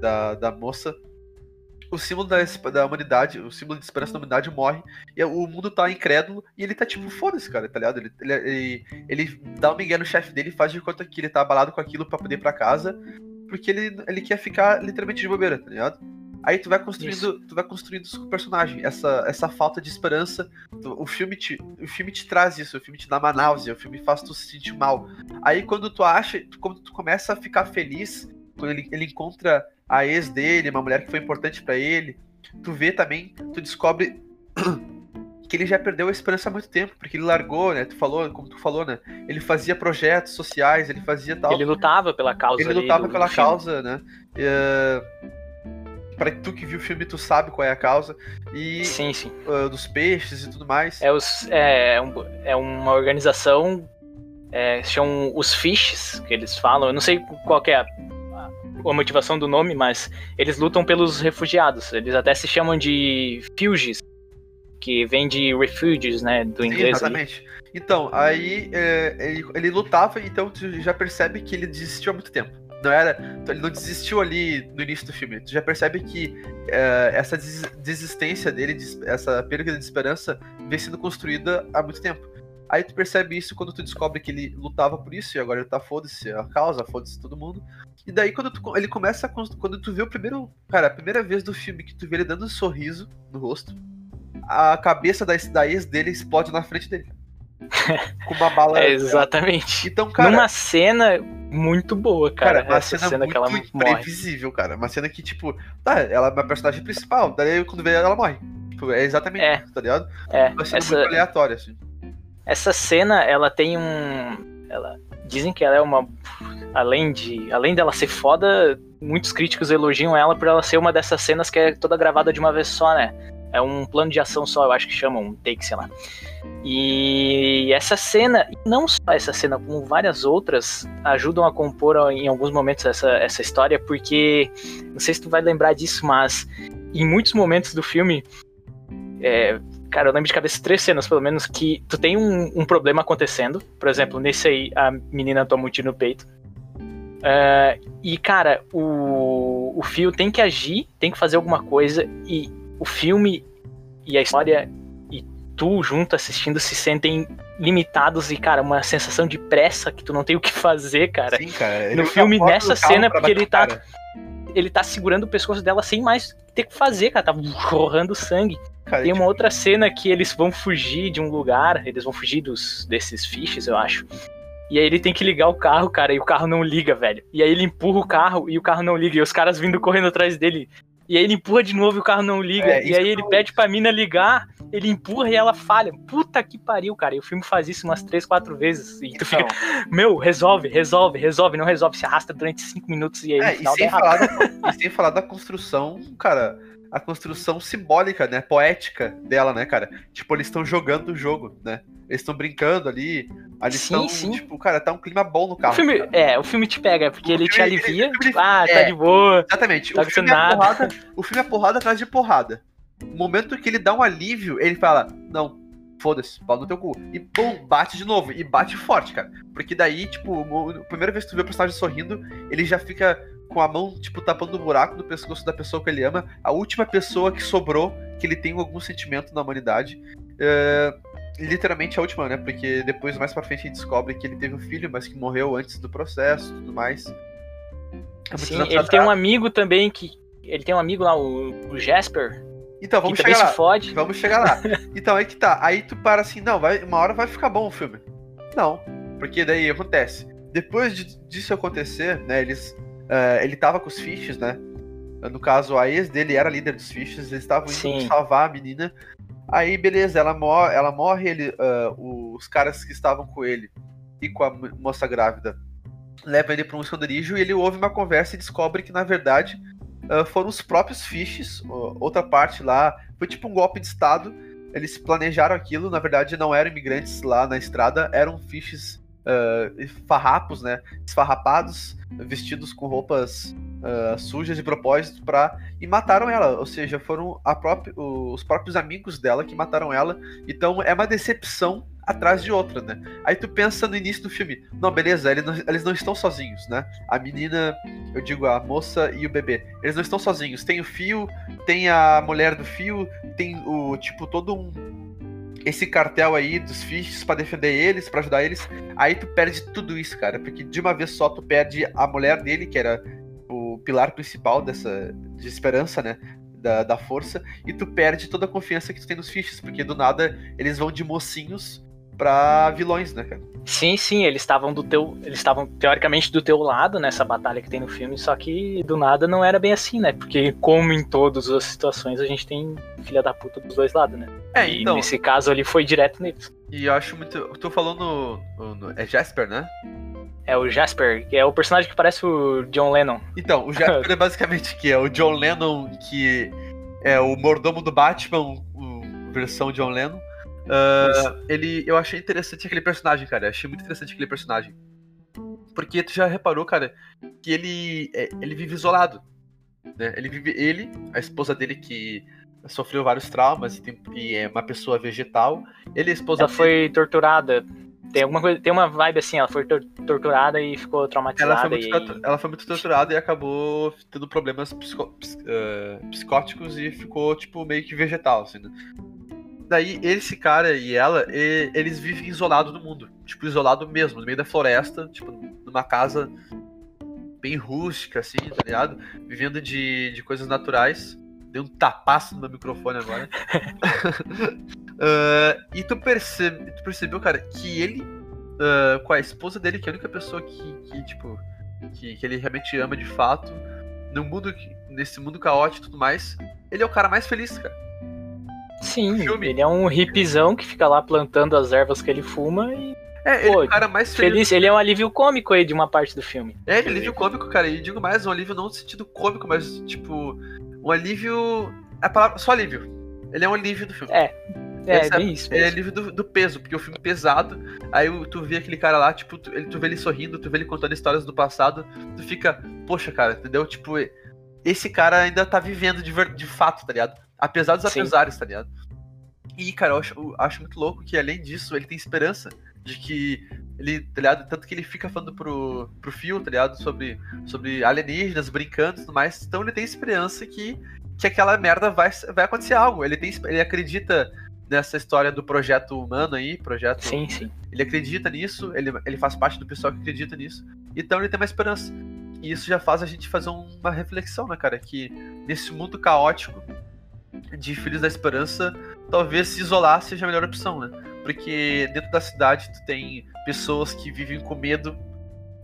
[0.00, 0.94] da, da moça,
[1.90, 2.38] o símbolo da,
[2.70, 4.82] da humanidade, o símbolo de esperança da humanidade morre,
[5.16, 7.98] e o mundo tá incrédulo, e ele tá tipo, foda-se, cara, tá ligado?
[7.98, 11.20] Ele, ele, ele, ele dá um migué no chefe dele e faz de conta que
[11.20, 12.98] ele tá abalado com aquilo para poder ir pra casa,
[13.48, 15.98] porque ele, ele quer ficar literalmente de bobeira, tá ligado?
[16.46, 20.48] Aí tu vai construindo, tu vai construindo o personagem, essa, essa falta de esperança.
[20.84, 23.76] O filme, te, o filme te traz isso, o filme te dá uma náusea, o
[23.76, 25.08] filme faz tu se sentir mal.
[25.42, 30.06] Aí quando tu acha, quando tu começa a ficar feliz, quando ele, ele encontra a
[30.06, 32.16] ex dele, uma mulher que foi importante para ele,
[32.62, 34.22] tu vê também, tu descobre
[35.48, 37.84] que ele já perdeu a esperança há muito tempo, porque ele largou, né?
[37.84, 39.00] Tu falou, como tu falou, né?
[39.28, 41.52] Ele fazia projetos sociais, ele fazia tal.
[41.52, 42.62] Ele lutava pela causa.
[42.62, 44.00] Ele lutava pela causa, né?
[44.36, 45.45] Uh,
[46.16, 48.16] pra tu que viu o filme, tu sabe qual é a causa.
[48.52, 49.30] E Sim, sim.
[49.46, 51.00] uh, dos peixes e tudo mais.
[51.02, 53.88] É, os, é, um- é uma organização,
[54.52, 56.88] é, chamam os Fishes, que eles falam.
[56.88, 58.50] Eu não sei qual é a, a-
[58.94, 61.92] motivação do nome, mas eles lutam pelos refugiados.
[61.92, 63.98] Eles até se chamam de Fuges,
[64.80, 66.84] que vem de refugees, né, do Sim, inglês.
[66.84, 66.90] ali.
[66.92, 67.44] exatamente.
[67.74, 72.30] Então, aí é, ele, ele lutava, então tu já percebe que ele desistiu há muito
[72.32, 72.50] tempo.
[72.82, 73.16] Não era.
[73.48, 75.40] Ele não desistiu ali no início do filme.
[75.40, 76.34] Tu já percebe que
[76.68, 82.26] é, essa des- desistência dele, essa perda de esperança, vem sendo construída há muito tempo.
[82.68, 85.68] Aí tu percebe isso quando tu descobre que ele lutava por isso e agora ele
[85.68, 87.62] tá foda-se a causa, foda-se todo mundo.
[88.06, 91.22] E daí quando tu- ele começa a, quando tu vê o primeiro, cara, a primeira
[91.22, 93.74] vez do filme que tu vê ele dando um sorriso no rosto,
[94.48, 97.10] a cabeça da, da ex dele explode na frente dele.
[98.26, 98.80] Com uma bala.
[98.80, 99.88] É, exatamente.
[99.88, 101.18] Então, cara, Numa cena
[101.50, 102.62] muito boa, cara.
[102.62, 103.62] cara, uma essa cena, cena, que ela morre.
[103.72, 104.76] imprevisível, cara.
[104.76, 108.16] Uma cena que, tipo, tá, ela é uma personagem principal, daí quando vê ela, ela
[108.16, 108.36] morre.
[108.70, 109.62] Tipo, é exatamente É.
[109.64, 110.08] isso, tá ligado?
[110.30, 111.76] É, Uma cena essa, muito aleatória, assim.
[112.44, 114.66] essa cena, ela tem um.
[114.68, 116.06] Ela, dizem que ela é uma.
[116.74, 117.50] Além de.
[117.52, 121.58] Além dela ser foda, muitos críticos elogiam ela por ela ser uma dessas cenas que
[121.58, 123.14] é toda gravada de uma vez só, né?
[123.56, 125.88] É um plano de ação só, eu acho que chamam, um take, sei lá.
[126.62, 132.50] E essa cena, não só essa cena, como várias outras, ajudam a compor em alguns
[132.50, 134.50] momentos essa, essa história, porque
[134.92, 136.46] não sei se tu vai lembrar disso, mas
[136.92, 138.24] em muitos momentos do filme,
[139.20, 139.58] é,
[139.90, 143.00] cara, eu lembro de cabeça três cenas, pelo menos, que tu tem um, um problema
[143.00, 143.60] acontecendo.
[143.78, 146.26] Por exemplo, nesse aí, a menina toma um tiro no peito.
[147.22, 152.50] É, e, cara, o, o fio tem que agir, tem que fazer alguma coisa, e
[152.78, 153.44] o filme
[154.06, 154.70] e a história
[155.10, 155.24] e
[155.56, 157.26] tu junto assistindo se sentem
[157.58, 161.36] limitados e, cara, uma sensação de pressa que tu não tem o que fazer, cara.
[161.36, 161.94] Sim, cara.
[161.94, 163.82] no filme, nessa cena, porque ele tá- cara.
[164.54, 167.26] Ele tá segurando o pescoço dela sem mais ter o que fazer, cara.
[167.26, 167.34] Tá
[167.70, 168.58] jorrando sangue.
[168.86, 172.12] Cara, Tem tipo, uma outra cena que eles vão fugir de um lugar, eles vão
[172.12, 174.06] fugir dos desses fiches, eu acho.
[174.70, 177.22] E aí ele tem que ligar o carro, cara, e o carro não liga, velho.
[177.32, 179.80] E aí ele empurra o carro e o carro não liga, e os caras vindo
[179.80, 180.68] correndo atrás dele.
[181.08, 182.66] E aí ele empurra de novo e o carro não liga.
[182.66, 185.92] É, e aí ele pede pra mina ligar, ele empurra e ela falha.
[186.06, 187.14] Puta que pariu, cara.
[187.14, 189.00] E o filme faz isso umas três, quatro vezes.
[189.02, 193.24] E tu fica, então, meu, resolve, resolve, resolve, não resolve, se arrasta durante cinco minutos
[193.24, 196.00] e aí É, no e final dá sem, falar da, e sem falar da construção,
[196.18, 196.58] cara,
[196.90, 199.88] a construção simbólica, né, poética dela, né, cara?
[200.12, 201.80] Tipo, eles estão jogando o jogo, né?
[202.08, 203.28] Eles estão brincando ali,
[203.60, 204.30] ali Sim, estão, sim.
[204.30, 205.74] tipo, cara, tá um clima bom no O carro.
[205.74, 206.10] filme, cara.
[206.12, 208.72] é, o filme te pega, porque O ele te filme- alivia, ele- tipo, ah, tá
[208.80, 208.84] é.
[208.84, 209.44] de boa.
[209.48, 212.62] Exatamente, Tá o filme, é porrada, o filme é porrada atrás de porrada.
[213.02, 215.58] No momento que ele dá um alívio, ele fala, não,
[216.00, 216.92] foda-se, pau no teu cu.
[217.12, 219.30] E pum, bate de novo, e bate forte, cara.
[219.52, 220.40] Porque daí, tipo,
[220.70, 223.94] a primeira vez que tu vê o personagem sorrindo, ele já fica com a mão,
[224.00, 227.42] tipo, tapando o buraco do pescoço da pessoa que ele ama, a última pessoa que
[227.42, 230.00] sobrou, que ele tem algum sentimento na humanidade.
[230.38, 230.94] É,
[231.38, 232.36] literalmente a última, né?
[232.36, 235.16] Porque depois, mais pra frente, a gente descobre que ele teve um filho, mas que
[235.16, 237.06] morreu antes do processo e tudo mais.
[238.30, 240.10] É Sim, ele tem um amigo também que.
[240.42, 242.40] Ele tem um amigo lá, o, o Jasper,
[242.80, 243.46] Então, vamos chegar lá.
[243.48, 243.92] fode.
[243.94, 244.60] Vamos chegar lá.
[244.94, 245.58] Então aí que tá.
[245.60, 247.98] Aí tu para assim, não, vai, uma hora vai ficar bom o filme.
[248.54, 248.80] Não.
[249.18, 250.26] Porque daí acontece.
[250.52, 252.76] Depois de- disso acontecer, né, eles.
[253.08, 254.58] eh, ele tava com os fiches, né?
[255.30, 258.06] No caso, a ex dele era líder dos fiches, eles estavam indo Sim.
[258.06, 258.92] salvar a menina.
[259.48, 263.70] Aí, beleza, ela morre, ela morre ele, ah, os caras que estavam com ele
[264.20, 265.56] e com a mo- moça grávida
[266.24, 269.56] levam ele para um esconderijo e ele ouve uma conversa e descobre que, na verdade,
[270.10, 274.34] ah, foram os próprios Fishes, ó, outra parte lá, foi tipo um golpe de estado.
[274.74, 279.70] Eles planejaram aquilo, na verdade não eram imigrantes lá na estrada, eram Fishes ah,
[280.06, 280.80] farrapos, né?
[281.04, 286.58] Esfarrapados, vestidos com roupas ah, sujas de propósito para e mataram ela.
[286.58, 290.18] Ou seja, foram própria, os próprios amigos dela que mataram ela.
[290.48, 293.02] Então é uma decepção atrás de outra, né?
[293.24, 296.68] Aí tu pensa no início do filme, não, beleza, eles não, eles não estão sozinhos,
[296.68, 296.86] né?
[297.08, 297.76] A menina,
[298.14, 300.62] eu digo a moça e o bebê, eles não estão sozinhos.
[300.62, 301.28] Tem o fio,
[301.66, 305.15] tem a mulher do fio, tem o tipo todo um
[305.66, 308.66] esse cartel aí dos fiches pra defender eles, pra ajudar eles.
[308.94, 312.40] Aí tu perde tudo isso, cara, porque de uma vez só tu perde a mulher
[312.40, 313.02] dele, que era
[313.48, 316.18] o pilar principal dessa de esperança, né?
[316.58, 319.84] Da, da força, e tu perde toda a confiança que tu tem nos fiches, porque
[319.84, 321.84] do nada eles vão de mocinhos
[322.16, 323.40] pra vilões, né, cara?
[323.64, 325.18] Sim, sim, eles estavam do teu.
[325.24, 328.96] Eles estavam teoricamente do teu lado nessa batalha que tem no filme, só que do
[328.96, 330.12] nada não era bem assim, né?
[330.12, 334.16] Porque, como em todas as situações, a gente tem filha da puta dos dois lados,
[334.18, 334.28] né?
[334.54, 336.52] É, e então, nesse caso ali foi direto neles.
[336.70, 337.40] e eu acho muito.
[337.58, 339.66] Tu falou no, no- no- É Jasper, né?
[340.46, 343.18] É o Jasper, que é o personagem que parece o John Lennon.
[343.36, 346.48] Então, o Jasper é basicamente que é o John Lennon, que
[347.02, 349.02] é o mordomo do Batman, o,
[349.32, 350.20] versão John Lennon.
[350.66, 353.46] Uh, ele, eu achei interessante aquele personagem, cara.
[353.46, 354.74] Eu achei muito interessante aquele personagem.
[355.74, 356.94] Porque tu já reparou, cara,
[357.42, 359.20] que ele, é, ele vive isolado.
[359.96, 360.14] Né?
[360.16, 360.50] Ele vive.
[360.50, 362.24] Ele, a esposa dele que
[362.66, 365.62] sofreu vários traumas e, tem, e é uma pessoa vegetal.
[365.94, 367.64] Ele, a esposa Ela foi torturada.
[368.12, 371.52] Tem alguma coisa, tem uma vibe assim, ela foi tor torturada e ficou traumatizada.
[371.52, 372.20] Ela foi, muito, e...
[372.22, 377.84] ela foi muito torturada e acabou tendo problemas psico, uh, psicóticos e ficou, tipo, meio
[377.84, 378.70] que vegetal, assim, né?
[379.68, 383.08] Daí, esse cara e ela, e, eles vivem isolados no mundo.
[383.24, 385.32] Tipo, isolado mesmo, no meio da floresta, tipo,
[385.64, 386.30] numa casa
[387.40, 388.98] bem rústica, assim, tá ligado?
[389.26, 391.18] Vivendo de, de coisas naturais.
[391.50, 393.28] Dei um tapaço no meu microfone agora.
[394.94, 399.92] uh, e tu, tu percebeu, cara, que ele, uh, com a esposa dele, que é
[399.92, 401.38] a única pessoa que, que tipo,
[401.94, 403.52] que, que ele realmente ama de fato,
[404.12, 404.54] no mundo,
[404.88, 406.36] nesse mundo caótico e tudo mais,
[406.70, 407.85] ele é o cara mais feliz, cara.
[408.82, 412.94] Sim, ele é um hipzão que fica lá plantando as ervas que ele fuma e
[413.26, 414.32] é, ele Pô, é o cara mais feliz.
[414.32, 414.52] feliz.
[414.52, 416.56] Ele é um alívio cômico aí de uma parte do filme.
[416.64, 417.66] É, ele é alívio cômico, cara.
[417.66, 420.38] E digo mais, um alívio não no sentido cômico, mas tipo,
[420.80, 421.74] um alívio.
[422.00, 422.38] A palavra.
[422.38, 422.88] Só alívio.
[423.32, 424.14] Ele é um alívio do filme.
[424.14, 424.32] É.
[424.86, 425.52] É, bem isso.
[425.52, 427.60] Ele é alívio do, do, peso, porque o filme é pesado.
[427.90, 430.58] Aí tu vê aquele cara lá, tipo, tu, ele, tu vê ele sorrindo, tu vê
[430.58, 431.84] ele contando histórias do passado,
[432.16, 433.66] tu fica, poxa, cara, entendeu?
[433.66, 433.94] Tipo,
[434.64, 437.25] esse cara ainda tá vivendo de, de fato, tá ligado?
[437.38, 438.00] Apesar dos Sim.
[438.00, 438.68] apesares, tá ligado?
[439.56, 442.50] E, cara, eu acho, eu acho muito louco que, além disso, ele tem esperança
[442.84, 444.48] de que ele, tá ligado?
[444.48, 446.80] Tanto que ele fica falando pro, pro Phil, tá ligado?
[446.82, 449.42] Sobre, sobre alienígenas, brincando e tudo mais.
[449.42, 450.78] Então ele tem esperança que,
[451.18, 453.04] que aquela merda vai, vai acontecer algo.
[453.04, 454.32] Ele, tem, ele acredita
[454.68, 457.04] nessa história do projeto humano aí, projeto.
[457.04, 457.50] Sim, sim.
[457.70, 460.64] Ele acredita nisso, ele, ele faz parte do pessoal que acredita nisso.
[460.94, 461.92] Então ele tem uma esperança.
[462.42, 464.78] E isso já faz a gente fazer uma reflexão, né, cara?
[464.78, 465.08] Que
[465.46, 466.62] nesse mundo caótico
[467.58, 468.74] de Filhos da Esperança,
[469.10, 470.90] talvez se isolar seja a melhor opção, né?
[471.26, 474.96] porque dentro da cidade tu tem pessoas que vivem com medo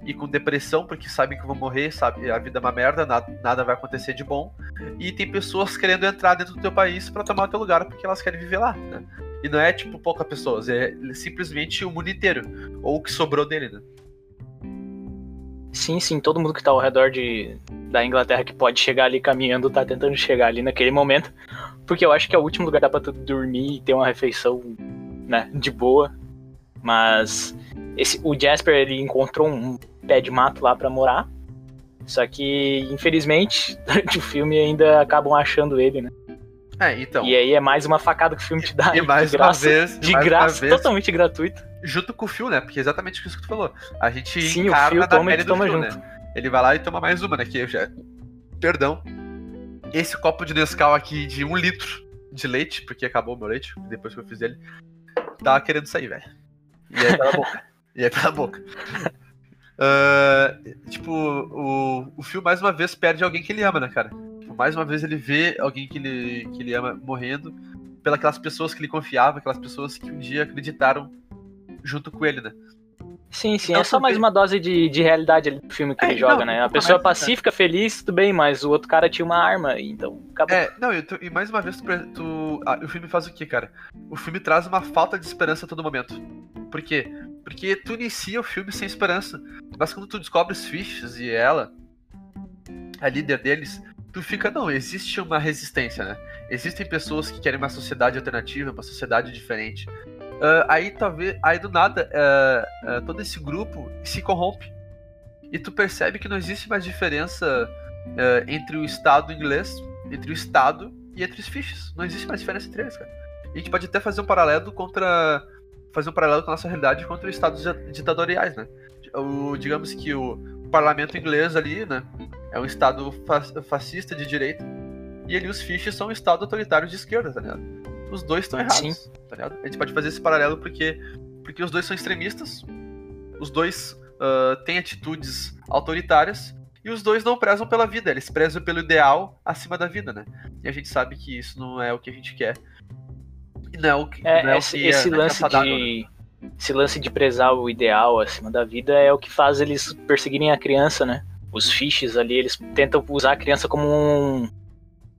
[0.04, 2.28] e com depressão porque sabem que vão morrer, sabe?
[2.32, 4.52] A vida é uma merda, nada, nada vai acontecer de bom.
[4.98, 8.04] E tem pessoas querendo entrar dentro do teu país para tomar o teu lugar porque
[8.04, 9.04] elas querem viver lá, né?
[9.44, 12.42] E não é tipo poucas pessoas, é simplesmente o mundo inteiro,
[12.82, 13.80] ou o que sobrou dele, né?
[15.82, 17.56] Sim, sim, todo mundo que tá ao redor de,
[17.90, 21.34] da Inglaterra que pode chegar ali caminhando tá tentando chegar ali naquele momento,
[21.84, 24.06] porque eu acho que é o último lugar dá pra tu dormir e ter uma
[24.06, 24.62] refeição
[25.26, 26.14] né, de boa.
[26.80, 27.52] Mas
[27.96, 31.28] esse, o Jasper ele encontrou um pé de mato lá para morar.
[32.06, 36.10] Só que, infelizmente, durante o filme ainda acabam achando ele, né?
[36.82, 37.24] É, então.
[37.24, 38.94] E aí é mais uma facada que o filme te dá.
[38.94, 40.00] E mais de graça, uma vez.
[40.00, 41.62] De graça, vez, totalmente gratuito.
[41.82, 42.60] Junto com o Phil, né?
[42.60, 43.72] Porque é exatamente isso que tu falou.
[44.00, 45.96] A gente Sim, o Phil toma e toma Phil, junto.
[45.96, 46.30] Né?
[46.34, 47.44] Ele vai lá e toma mais uma, né?
[47.44, 47.88] Que já.
[48.60, 49.02] Perdão.
[49.92, 53.74] Esse copo de Nescau aqui de um litro de leite, porque acabou o meu leite,
[53.88, 54.58] depois que eu fiz ele
[55.42, 56.24] tava querendo sair, velho.
[56.90, 57.62] E aí pela boca.
[57.94, 58.64] E aí pela boca.
[59.78, 64.10] Uh, tipo, o, o Phil mais uma vez perde alguém que ele ama, né, cara?
[64.56, 67.54] Mais uma vez ele vê alguém que ele, que ele ama morrendo
[68.02, 71.10] pelas pessoas que ele confiava, aquelas pessoas que um dia acreditaram
[71.82, 72.52] junto com ele, né?
[73.32, 76.10] Sim, sim, então, é só mais uma dose de, de realidade do filme que é,
[76.10, 76.62] ele joga, não, né?
[76.62, 77.56] A pessoa mais, pacífica, né?
[77.56, 80.54] feliz, tudo bem, mas o outro cara tinha uma arma, então acabou.
[80.54, 83.32] É, não, e, tu, e mais uma vez, tu, tu ah, o filme faz o
[83.32, 83.72] que, cara?
[84.10, 86.14] O filme traz uma falta de esperança a todo momento.
[86.70, 87.10] Por quê?
[87.42, 89.42] Porque tu inicia o filme sem esperança,
[89.78, 91.72] mas quando tu descobre os e ela,
[93.00, 96.16] a líder deles, tu fica, não, existe uma resistência, né?
[96.50, 99.88] Existem pessoas que querem uma sociedade alternativa, uma sociedade diferente.
[99.88, 101.38] Uh, aí talvez.
[101.42, 104.70] Aí do nada, uh, uh, todo esse grupo se corrompe.
[105.50, 107.68] E tu percebe que não existe mais diferença
[108.48, 109.74] entre o Estado inglês,
[110.10, 111.94] entre o Estado e entre os fiches.
[111.94, 113.10] Não existe mais diferença entre eles, cara.
[113.54, 115.46] E a gente pode até fazer um paralelo contra.
[115.92, 118.66] Fazer um paralelo com a nossa realidade contra os estados ditatoriais, né?
[119.14, 120.38] O, digamos que o
[120.70, 122.02] parlamento inglês ali, né?
[122.52, 123.10] É um estado
[123.62, 124.64] fascista de direita.
[125.26, 127.82] E ali os fiches são um estado autoritário de esquerda, tá ligado?
[128.12, 128.76] os dois estão errados.
[128.76, 129.10] Sim.
[129.28, 129.58] Tá ligado?
[129.62, 131.00] A gente pode fazer esse paralelo porque,
[131.42, 132.62] porque os dois são extremistas,
[133.40, 138.62] os dois uh, têm atitudes autoritárias e os dois não prezam pela vida, eles prezam
[138.62, 140.24] pelo ideal acima da vida, né?
[140.62, 142.56] E a gente sabe que isso não é o que a gente quer.
[143.72, 144.26] E não é o que.
[144.26, 146.02] É, é esse, que esse é, lance de.
[146.02, 146.08] Né?
[146.58, 150.50] Esse lance de prezar o ideal acima da vida é o que faz eles perseguirem
[150.50, 151.24] a criança, né?
[151.52, 154.48] Os fiches ali, eles tentam usar a criança como um,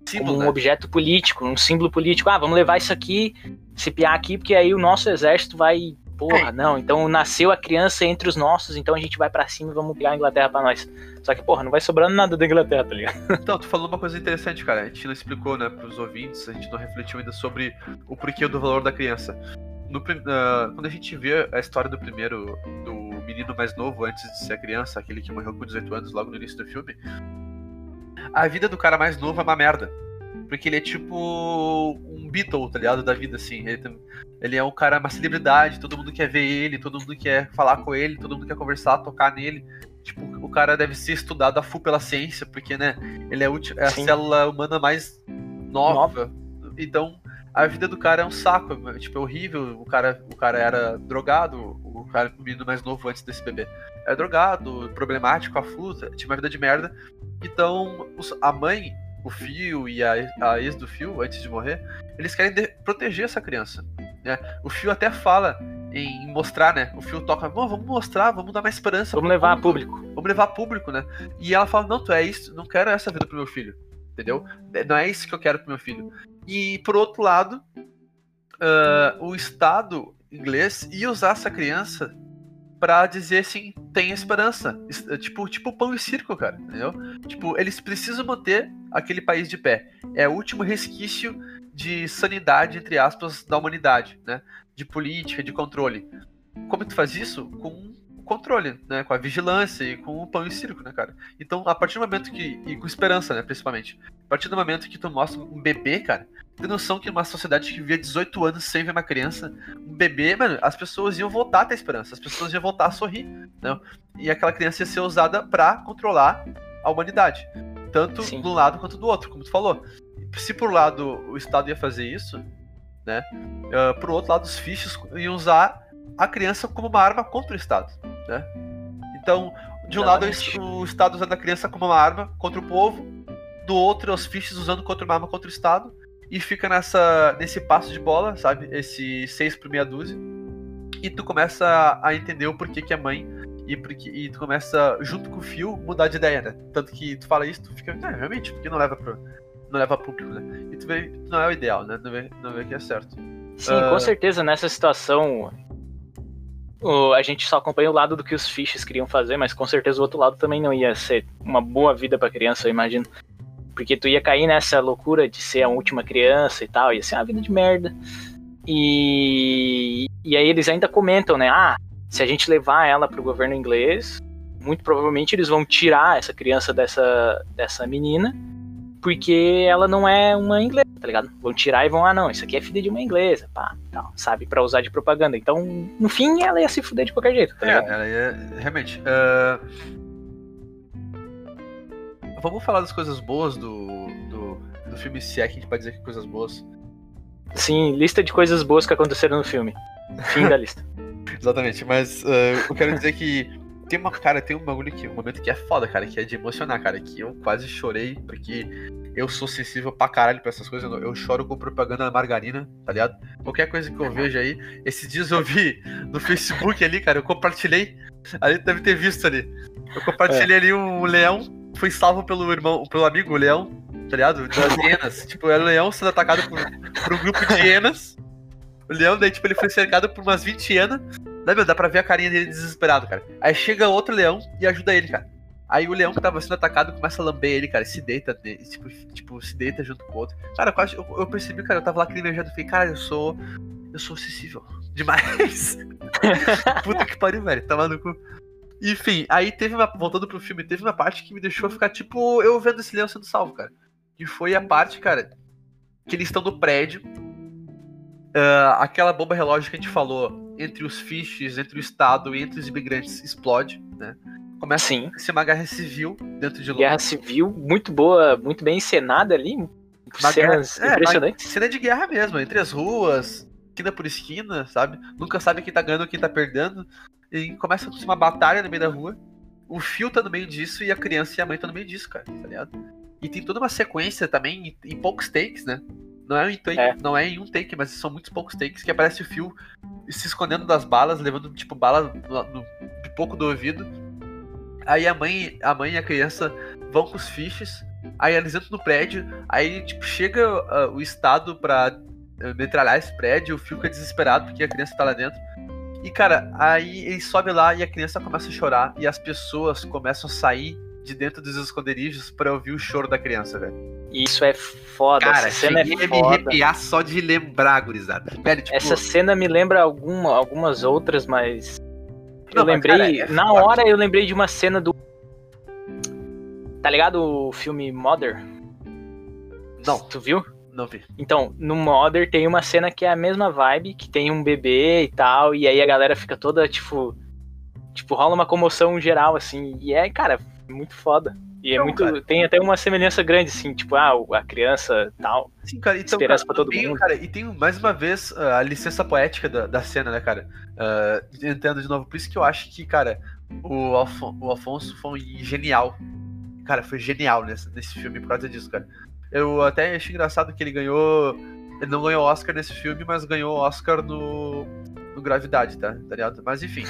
[0.06, 0.50] símbolo, como um né?
[0.50, 2.30] objeto político, um símbolo político.
[2.30, 3.36] Ah, vamos levar isso aqui,
[3.76, 8.06] se piar aqui, porque aí o nosso exército vai Porra, não, então nasceu a criança
[8.06, 10.62] entre os nossos, então a gente vai para cima e vamos pegar a Inglaterra pra
[10.62, 10.90] nós.
[11.24, 13.18] Só que, porra, não vai sobrando nada da Inglaterra, tá ligado?
[13.44, 14.82] Então, tu falou uma coisa interessante, cara.
[14.82, 17.76] A gente não explicou, né, pros ouvintes, a gente não refletiu ainda sobre
[18.08, 19.38] o porquê do valor da criança.
[19.90, 24.24] No, uh, quando a gente vê a história do primeiro, do menino mais novo antes
[24.24, 26.96] de ser criança, aquele que morreu com 18 anos logo no início do filme,
[28.34, 29.92] a vida do cara mais novo é uma merda.
[30.50, 33.04] Porque ele é tipo um Beatle, tá ligado?
[33.04, 33.68] Da vida, assim.
[33.68, 34.00] Ele, tem,
[34.42, 37.78] ele é um cara, uma celebridade, todo mundo quer ver ele, todo mundo quer falar
[37.78, 39.66] com ele, todo mundo quer conversar, tocar nele.
[40.04, 42.96] Tipo, o cara deve ser estudado a full pela ciência, porque, né,
[43.32, 44.06] ele é, é a Sim.
[44.06, 46.26] célula humana mais nova.
[46.26, 46.32] nova.
[46.78, 47.20] Então,
[47.54, 49.80] a vida do cara é um saco, tipo, é horrível.
[49.80, 53.68] O cara, o cara era drogado, o cara, o menino mais novo antes desse bebê.
[54.06, 56.96] Era drogado, problemático, a fruta, tinha uma vida de merda.
[57.44, 58.08] Então,
[58.42, 61.82] a mãe o Fio e a, a ex do Fio, antes de morrer,
[62.18, 63.84] eles querem de, proteger essa criança.
[64.24, 64.38] Né?
[64.64, 65.58] O Fio até fala
[65.94, 66.92] em mostrar, né?
[66.96, 69.16] O Fio toca, vamos mostrar, vamos dar mais esperança.
[69.16, 70.02] Vamos levar a público.
[70.14, 71.06] Vamos levar a público, né?
[71.40, 73.76] E ela fala, não, tu é isso, não quero essa vida pro meu filho.
[74.12, 74.46] Entendeu?
[74.88, 76.12] Não é isso que eu quero pro meu filho.
[76.48, 82.16] E por outro lado, uh, o Estado inglês ia usar essa criança
[82.80, 84.78] para dizer assim, tem esperança.
[85.20, 86.92] Tipo, tipo pão e circo, cara, entendeu?
[87.28, 89.90] Tipo, eles precisam manter aquele país de pé.
[90.16, 91.40] É o último resquício
[91.74, 94.42] de sanidade, entre aspas, da humanidade, né?
[94.76, 96.06] De política, de controle.
[96.68, 97.46] Como tu faz isso?
[97.52, 99.04] Com controle, né?
[99.04, 101.16] Com a vigilância e com o pão e circo, né, cara?
[101.40, 102.62] Então, a partir do momento que.
[102.66, 104.00] E com esperança, né, principalmente.
[104.26, 107.72] A partir do momento que tu mostra um bebê, cara, tem noção que uma sociedade
[107.72, 111.62] que vivia 18 anos sem ver uma criança, um bebê, mano, as pessoas iam voltar
[111.62, 113.26] a ter esperança, as pessoas iam voltar a sorrir,
[113.62, 113.80] né?
[114.18, 116.46] E aquela criança ia ser usada para controlar
[116.84, 117.48] a humanidade,
[117.92, 118.42] tanto Sim.
[118.42, 119.84] do lado quanto do outro, como tu falou.
[120.38, 122.44] Se por um lado o Estado ia fazer isso,
[123.06, 123.24] né?
[123.34, 125.84] Uh, por outro lado, os fichos iam usar
[126.18, 127.92] a criança como uma arma contra o Estado,
[128.28, 128.46] né?
[129.22, 129.54] Então,
[129.88, 130.58] de um Exatamente.
[130.58, 133.06] lado, o Estado usando a criança como uma arma contra o povo,
[133.66, 135.94] do outro, os fichos usando contra uma arma contra o Estado,
[136.30, 138.68] e fica nessa nesse passo de bola, sabe?
[138.72, 140.18] Esse 6 por meia dúzia.
[141.02, 143.28] E tu começa a entender o porquê que a mãe
[143.68, 146.56] e, porque, e tu começa, junto com o fio, mudar de ideia, né?
[146.74, 149.18] Tanto que tu fala isso, tu fica, é, realmente, porque não leva pro,
[149.70, 150.70] não leva público, né?
[150.72, 152.00] E tu vê não é o ideal, né?
[152.04, 153.16] Não vê, não vê que é certo.
[153.58, 153.90] Sim, uh...
[153.90, 155.52] com certeza nessa situação
[157.14, 160.00] a gente só acompanha o lado do que os fiches queriam fazer, mas com certeza
[160.00, 163.06] o outro lado também não ia ser uma boa vida pra criança, eu imagino.
[163.76, 167.16] Porque tu ia cair nessa loucura de ser a última criança e tal, ia ser
[167.16, 167.96] uma vida de merda.
[168.68, 171.50] E, e aí eles ainda comentam, né?
[171.50, 171.76] Ah,
[172.10, 174.20] se a gente levar ela pro governo inglês,
[174.62, 178.36] muito provavelmente eles vão tirar essa criança dessa, dessa menina,
[179.04, 181.30] porque ela não é uma inglesa, tá ligado?
[181.42, 184.12] Vão tirar e vão, ah, não, isso aqui é filha de uma inglesa, pá, tal,
[184.16, 184.48] sabe?
[184.48, 185.38] Pra usar de propaganda.
[185.38, 185.64] Então,
[186.00, 187.88] no fim, ela ia se fuder de qualquer jeito, tá ligado?
[187.88, 189.00] É, ela ia, realmente.
[189.02, 190.04] Uh
[192.44, 193.88] vamos falar das coisas boas do,
[194.30, 196.64] do, do filme, se é que a gente pode dizer que coisas boas.
[197.56, 199.74] Sim, lista de coisas boas que aconteceram no filme.
[200.26, 200.86] Fim da lista.
[201.40, 203.50] Exatamente, mas uh, eu quero dizer que
[203.94, 206.24] tem uma, cara, tem um bagulho aqui, um momento que é foda, cara, que é
[206.24, 208.68] de emocionar, cara, que eu quase chorei, porque
[209.16, 212.92] eu sou sensível pra caralho pra essas coisas, eu, choro com propaganda da margarina, tá
[212.92, 213.16] ligado?
[213.44, 217.24] Qualquer coisa que eu vejo aí, esses dias eu vi no Facebook ali, cara, eu
[217.24, 217.96] compartilhei,
[218.42, 219.48] ali deve ter visto ali,
[219.96, 220.60] eu compartilhei é.
[220.60, 223.80] ali um leão foi salvo pelo irmão, pelo amigo, o leão,
[224.10, 224.48] tá ligado?
[224.48, 225.26] Das hienas.
[225.28, 226.60] tipo, era o leão sendo atacado por,
[227.04, 228.18] por um grupo de hienas.
[228.90, 231.00] O leão, daí, tipo, ele foi cercado por umas 20 hienas.
[231.46, 233.24] Daí, meu, dá pra ver a carinha dele desesperado, cara.
[233.42, 235.28] Aí chega outro leão e ajuda ele, cara.
[235.68, 238.40] Aí o leão que tava sendo atacado começa a lamber ele, cara, e se deita,
[238.70, 240.38] tipo, tipo, se deita junto com o outro.
[240.56, 243.38] Cara, eu, quase, eu, eu percebi, cara, eu tava lá crimejando, falei, cara, eu sou.
[243.92, 244.64] Eu sou sensível.
[244.94, 245.78] Demais.
[246.84, 247.66] Puta que pariu, velho.
[247.66, 248.16] Tava no cu.
[248.82, 249.88] Enfim, aí teve uma.
[249.98, 253.08] Voltando pro filme, teve uma parte que me deixou ficar, tipo, eu vendo esse leão
[253.08, 253.72] sendo salvo, cara.
[254.16, 255.32] Que foi a parte, cara,
[256.08, 257.02] que eles estão no prédio.
[258.36, 262.42] Uh, aquela bomba relógio que a gente falou entre os fiches, entre o Estado e
[262.42, 264.16] entre os imigrantes explode, né?
[264.60, 265.12] Começa Sim.
[265.14, 266.88] a ser uma guerra civil dentro de Londres.
[266.88, 269.56] Guerra civil, muito boa, muito bem encenada ali.
[269.56, 271.48] Uma cenas guerra, é, impressionantes.
[271.48, 275.00] cena de guerra mesmo, entre as ruas, esquina por esquina, sabe?
[275.18, 276.88] Nunca sabe quem tá ganhando quem tá perdendo.
[277.32, 279.18] E começa uma batalha no meio da rua.
[279.68, 281.86] O fio tá no meio disso e a criança e a mãe tá no meio
[281.86, 282.72] disso, cara, tá ligado?
[283.22, 285.82] E tem toda uma sequência também em poucos takes, né?
[286.28, 286.96] Não é, em take, é.
[287.02, 289.54] não é em um take, mas são muitos poucos takes que aparece o fio
[290.10, 292.66] se escondendo das balas, levando tipo bala no, no
[293.16, 293.86] pouco do ouvido.
[294.86, 296.54] Aí a mãe, a mãe e a criança
[296.92, 297.84] vão com os fiches.
[298.20, 299.26] Aí eles entram no prédio.
[299.48, 303.56] Aí tipo chega uh, o estado para uh, metralhar esse prédio.
[303.56, 305.40] O fio fica desesperado porque a criança tá lá dentro.
[306.04, 309.86] E, cara, aí ele sobe lá e a criança começa a chorar e as pessoas
[309.86, 313.93] começam a sair de dentro dos esconderijos pra ouvir o choro da criança, velho.
[314.14, 315.26] Isso é foda.
[315.26, 316.28] Cara, essa cena é cheguei a me foda.
[316.36, 318.32] arrepiar só de lembrar, gurizada.
[318.44, 321.78] Velho, tipo, Essa cena me lembra alguma, algumas outras, mas.
[322.54, 322.98] Eu Não, mas, lembrei.
[322.98, 323.66] cara, é na foda.
[323.66, 324.96] hora eu lembrei de uma cena do.
[326.82, 328.44] Tá ligado o filme Mother?
[329.86, 330.00] Não.
[330.00, 330.46] Tu viu?
[330.72, 331.04] não vi.
[331.20, 335.04] Então, no Mother tem uma cena que é a mesma vibe, que tem um bebê
[335.04, 337.16] e tal, e aí a galera fica toda, tipo.
[337.94, 339.78] Tipo, rola uma comoção geral, assim.
[339.80, 341.38] E é, cara, muito foda.
[341.64, 342.04] E é Não, muito.
[342.04, 342.22] cara.
[342.22, 345.50] Tem até uma semelhança grande, assim, tipo, ah, a criança tal.
[345.64, 347.00] Sim, cara, então, Esperança cara, pra todo mundo.
[347.00, 350.46] cara, e tem mais uma vez ah, a licença poética da, da cena, né, cara?
[350.78, 353.18] Ah, entendo de novo, por isso que eu acho que, cara,
[353.64, 355.98] o, Alfon o Alfonso foi genial.
[356.66, 358.86] Cara, foi genial nesse, nesse filme por causa disso, cara.
[359.32, 361.36] Eu até achei engraçado que ele ganhou.
[361.82, 364.66] Ele não ganhou Oscar nesse filme, mas ganhou Oscar no,
[365.16, 365.94] no Gravidade, tá?
[365.94, 366.42] tá ligado?
[366.46, 366.84] Mas enfim.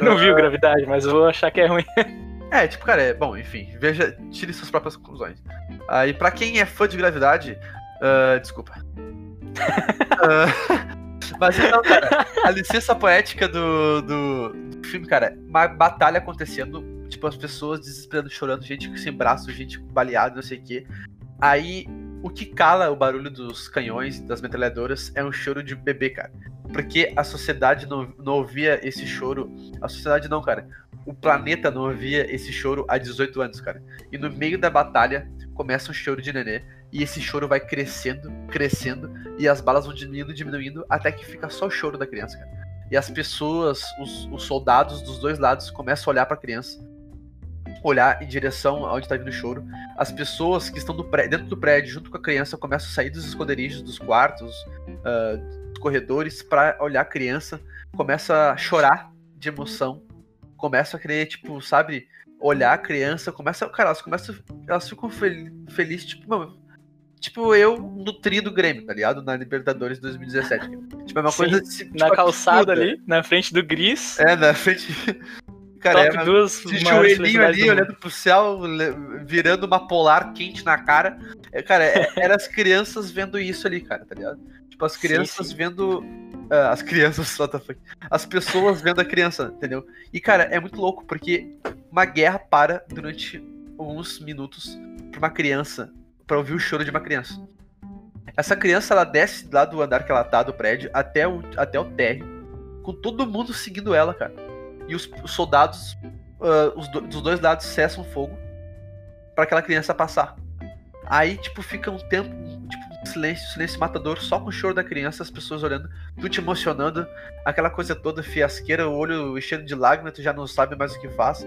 [0.00, 1.84] Não viu gravidade, mas vou achar que é ruim.
[2.50, 5.42] É, tipo, cara, é bom, enfim, veja, tire suas próprias conclusões.
[5.88, 7.58] Aí, pra quem é fã de gravidade,
[8.00, 8.74] ah, desculpa.
[10.26, 10.46] Ah,
[11.38, 17.26] mas então, cara, a licença poética do, do, do filme, cara, uma batalha acontecendo, tipo,
[17.26, 20.86] as pessoas desesperando, chorando, gente sem braço, gente baleada, não sei o quê.
[21.40, 21.86] Aí,
[22.22, 26.32] o que cala o barulho dos canhões, das metralhadoras, é um choro de bebê, cara.
[26.72, 29.54] Porque a sociedade não, não ouvia esse choro.
[29.82, 30.66] A sociedade não, cara
[31.06, 33.82] o planeta não ouvia esse choro há 18 anos, cara.
[34.10, 36.62] E no meio da batalha começa um choro de nenê.
[36.92, 39.10] E esse choro vai crescendo, crescendo.
[39.38, 40.84] E as balas vão diminuindo, diminuindo.
[40.88, 42.50] Até que fica só o choro da criança, cara.
[42.90, 46.78] E as pessoas, os, os soldados dos dois lados começam a olhar pra criança.
[47.82, 49.64] Olhar em direção aonde tá vindo o choro.
[49.96, 52.92] As pessoas que estão do pré- dentro do prédio, junto com a criança, começam a
[52.92, 54.54] sair dos esconderijos, dos quartos,
[55.04, 55.36] ah,
[55.70, 57.60] dos corredores, pra olhar a criança.
[57.96, 60.02] Começa a chorar de emoção
[60.64, 62.08] começam a querer, tipo, sabe,
[62.40, 64.34] olhar a criança, começa, cara, elas começam,
[64.66, 65.30] elas ficam fel
[65.68, 66.58] felizes, tipo, mano,
[67.20, 69.22] tipo, eu no tri do Grêmio, tá ligado?
[69.22, 70.70] Na Libertadores 2017.
[71.04, 72.80] Tipo, é uma Sim, coisa assim, Na tipo, calçada absurda.
[72.80, 74.18] ali, na frente do Gris.
[74.18, 74.86] É, na frente.
[75.80, 78.58] Cara, é top uma- duas maiores joelhinho ali, olhando pro céu,
[79.26, 81.18] virando uma polar quente na cara.
[81.52, 84.40] É, cara, é, era as crianças vendo isso ali, cara, tá ligado?
[84.74, 85.54] Tipo, as Sim, crianças sim.
[85.54, 86.02] vendo.
[86.50, 87.78] ah, as crianças, what the fuck?
[88.10, 89.86] As pessoas vendo a criança, entendeu?
[90.12, 91.56] E, cara, é muito louco, porque
[91.92, 93.40] uma guerra para durante
[93.78, 94.76] uns minutos
[95.12, 95.92] pra uma criança,
[96.26, 97.40] pra ouvir o choro de uma criança.
[98.36, 101.78] Essa criança, ela desce lá do andar que ela tá, do prédio, até o, até
[101.78, 102.26] o térreo,
[102.82, 104.34] com todo mundo seguindo ela, cara.
[104.88, 105.96] E os, os soldados
[106.40, 108.36] ah, os do- dos dois lados cessam o fogo
[109.36, 110.34] pra aquela criança passar.
[111.06, 112.34] Aí, tipo, fica um tempo,
[113.14, 115.88] silêncio, silêncio matador, só com o choro da criança, as pessoas olhando,
[116.20, 117.06] tu te emocionando,
[117.44, 121.00] aquela coisa toda fiasqueira, o olho enchendo de lágrimas, tu já não sabe mais o
[121.00, 121.46] que faz.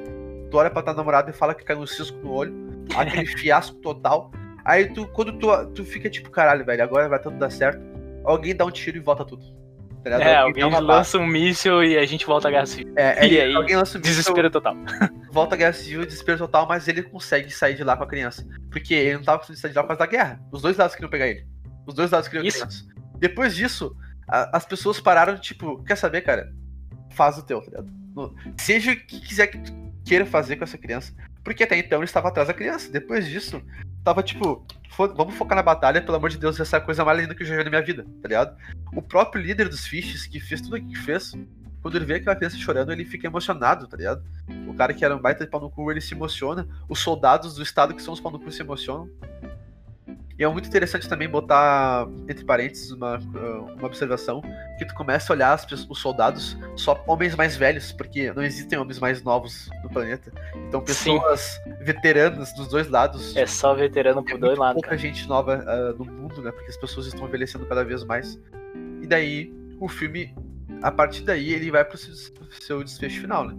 [0.49, 2.53] Tu olha pra tua namorada e fala que caiu um cisco no olho,
[2.95, 4.31] aquele fiasco total.
[4.63, 7.81] Aí tu, quando tu, tu fica tipo, caralho, velho, agora vai tudo dar certo.
[8.23, 9.45] Alguém dá um tiro e volta tudo.
[10.03, 10.21] Tá?
[10.21, 12.93] É, alguém uma lança um míssil e a gente volta a guerra civil.
[12.95, 14.75] É, E é, aí, alguém lança um míssil, Desespero total.
[15.31, 18.47] volta a guerra civil, desespero total, mas ele consegue sair de lá com a criança.
[18.71, 20.39] Porque ele não tava conseguindo sair de lá por causa da guerra.
[20.51, 21.45] Os dois lados queriam pegar ele.
[21.87, 22.87] Os dois lados queriam a Isso.
[23.17, 23.95] Depois disso,
[24.27, 26.53] a- as pessoas pararam, tipo, quer saber, cara?
[27.11, 27.89] Faz o teu, tá ligado?
[28.15, 29.73] No- Seja o que quiser que tu
[30.05, 31.13] queira fazer com essa criança.
[31.43, 32.91] Porque até então ele estava atrás da criança.
[32.91, 33.61] Depois disso,
[34.03, 37.05] tava tipo, "Fo- vamos focar na batalha, pelo amor de Deus, essa é a coisa
[37.05, 38.57] mais linda que eu já vi na minha vida, tá ligado?
[38.93, 41.31] O próprio líder dos Fishes, que fez tudo o que fez,
[41.81, 44.23] quando ele vê aquela criança chorando, ele fica emocionado, tá ligado?
[44.67, 46.67] O cara que era um baita de pau no cu, ele se emociona.
[46.89, 49.09] Os soldados do estado que são os pau no cu se emocionam.
[50.39, 54.41] E é muito interessante também botar, entre parênteses, uma, uh, uma observação,
[54.77, 58.77] que tu começa a olhar as os soldados só homens mais velhos, porque não existem
[58.77, 60.31] homens mais novos no planeta.
[60.67, 61.17] Então Sim.
[61.17, 63.35] pessoas veteranas dos dois lados.
[63.35, 64.75] É só veterano É por muito dois lados.
[64.75, 65.01] pouca cara.
[65.01, 66.51] gente nova ah, no mundo, né?
[66.51, 68.39] Porque as pessoas estão envelhecendo cada vez mais.
[69.01, 70.35] E daí, o filme,
[70.83, 72.13] a partir daí, ele vai pro seu,
[72.61, 73.55] seu desfecho final, né?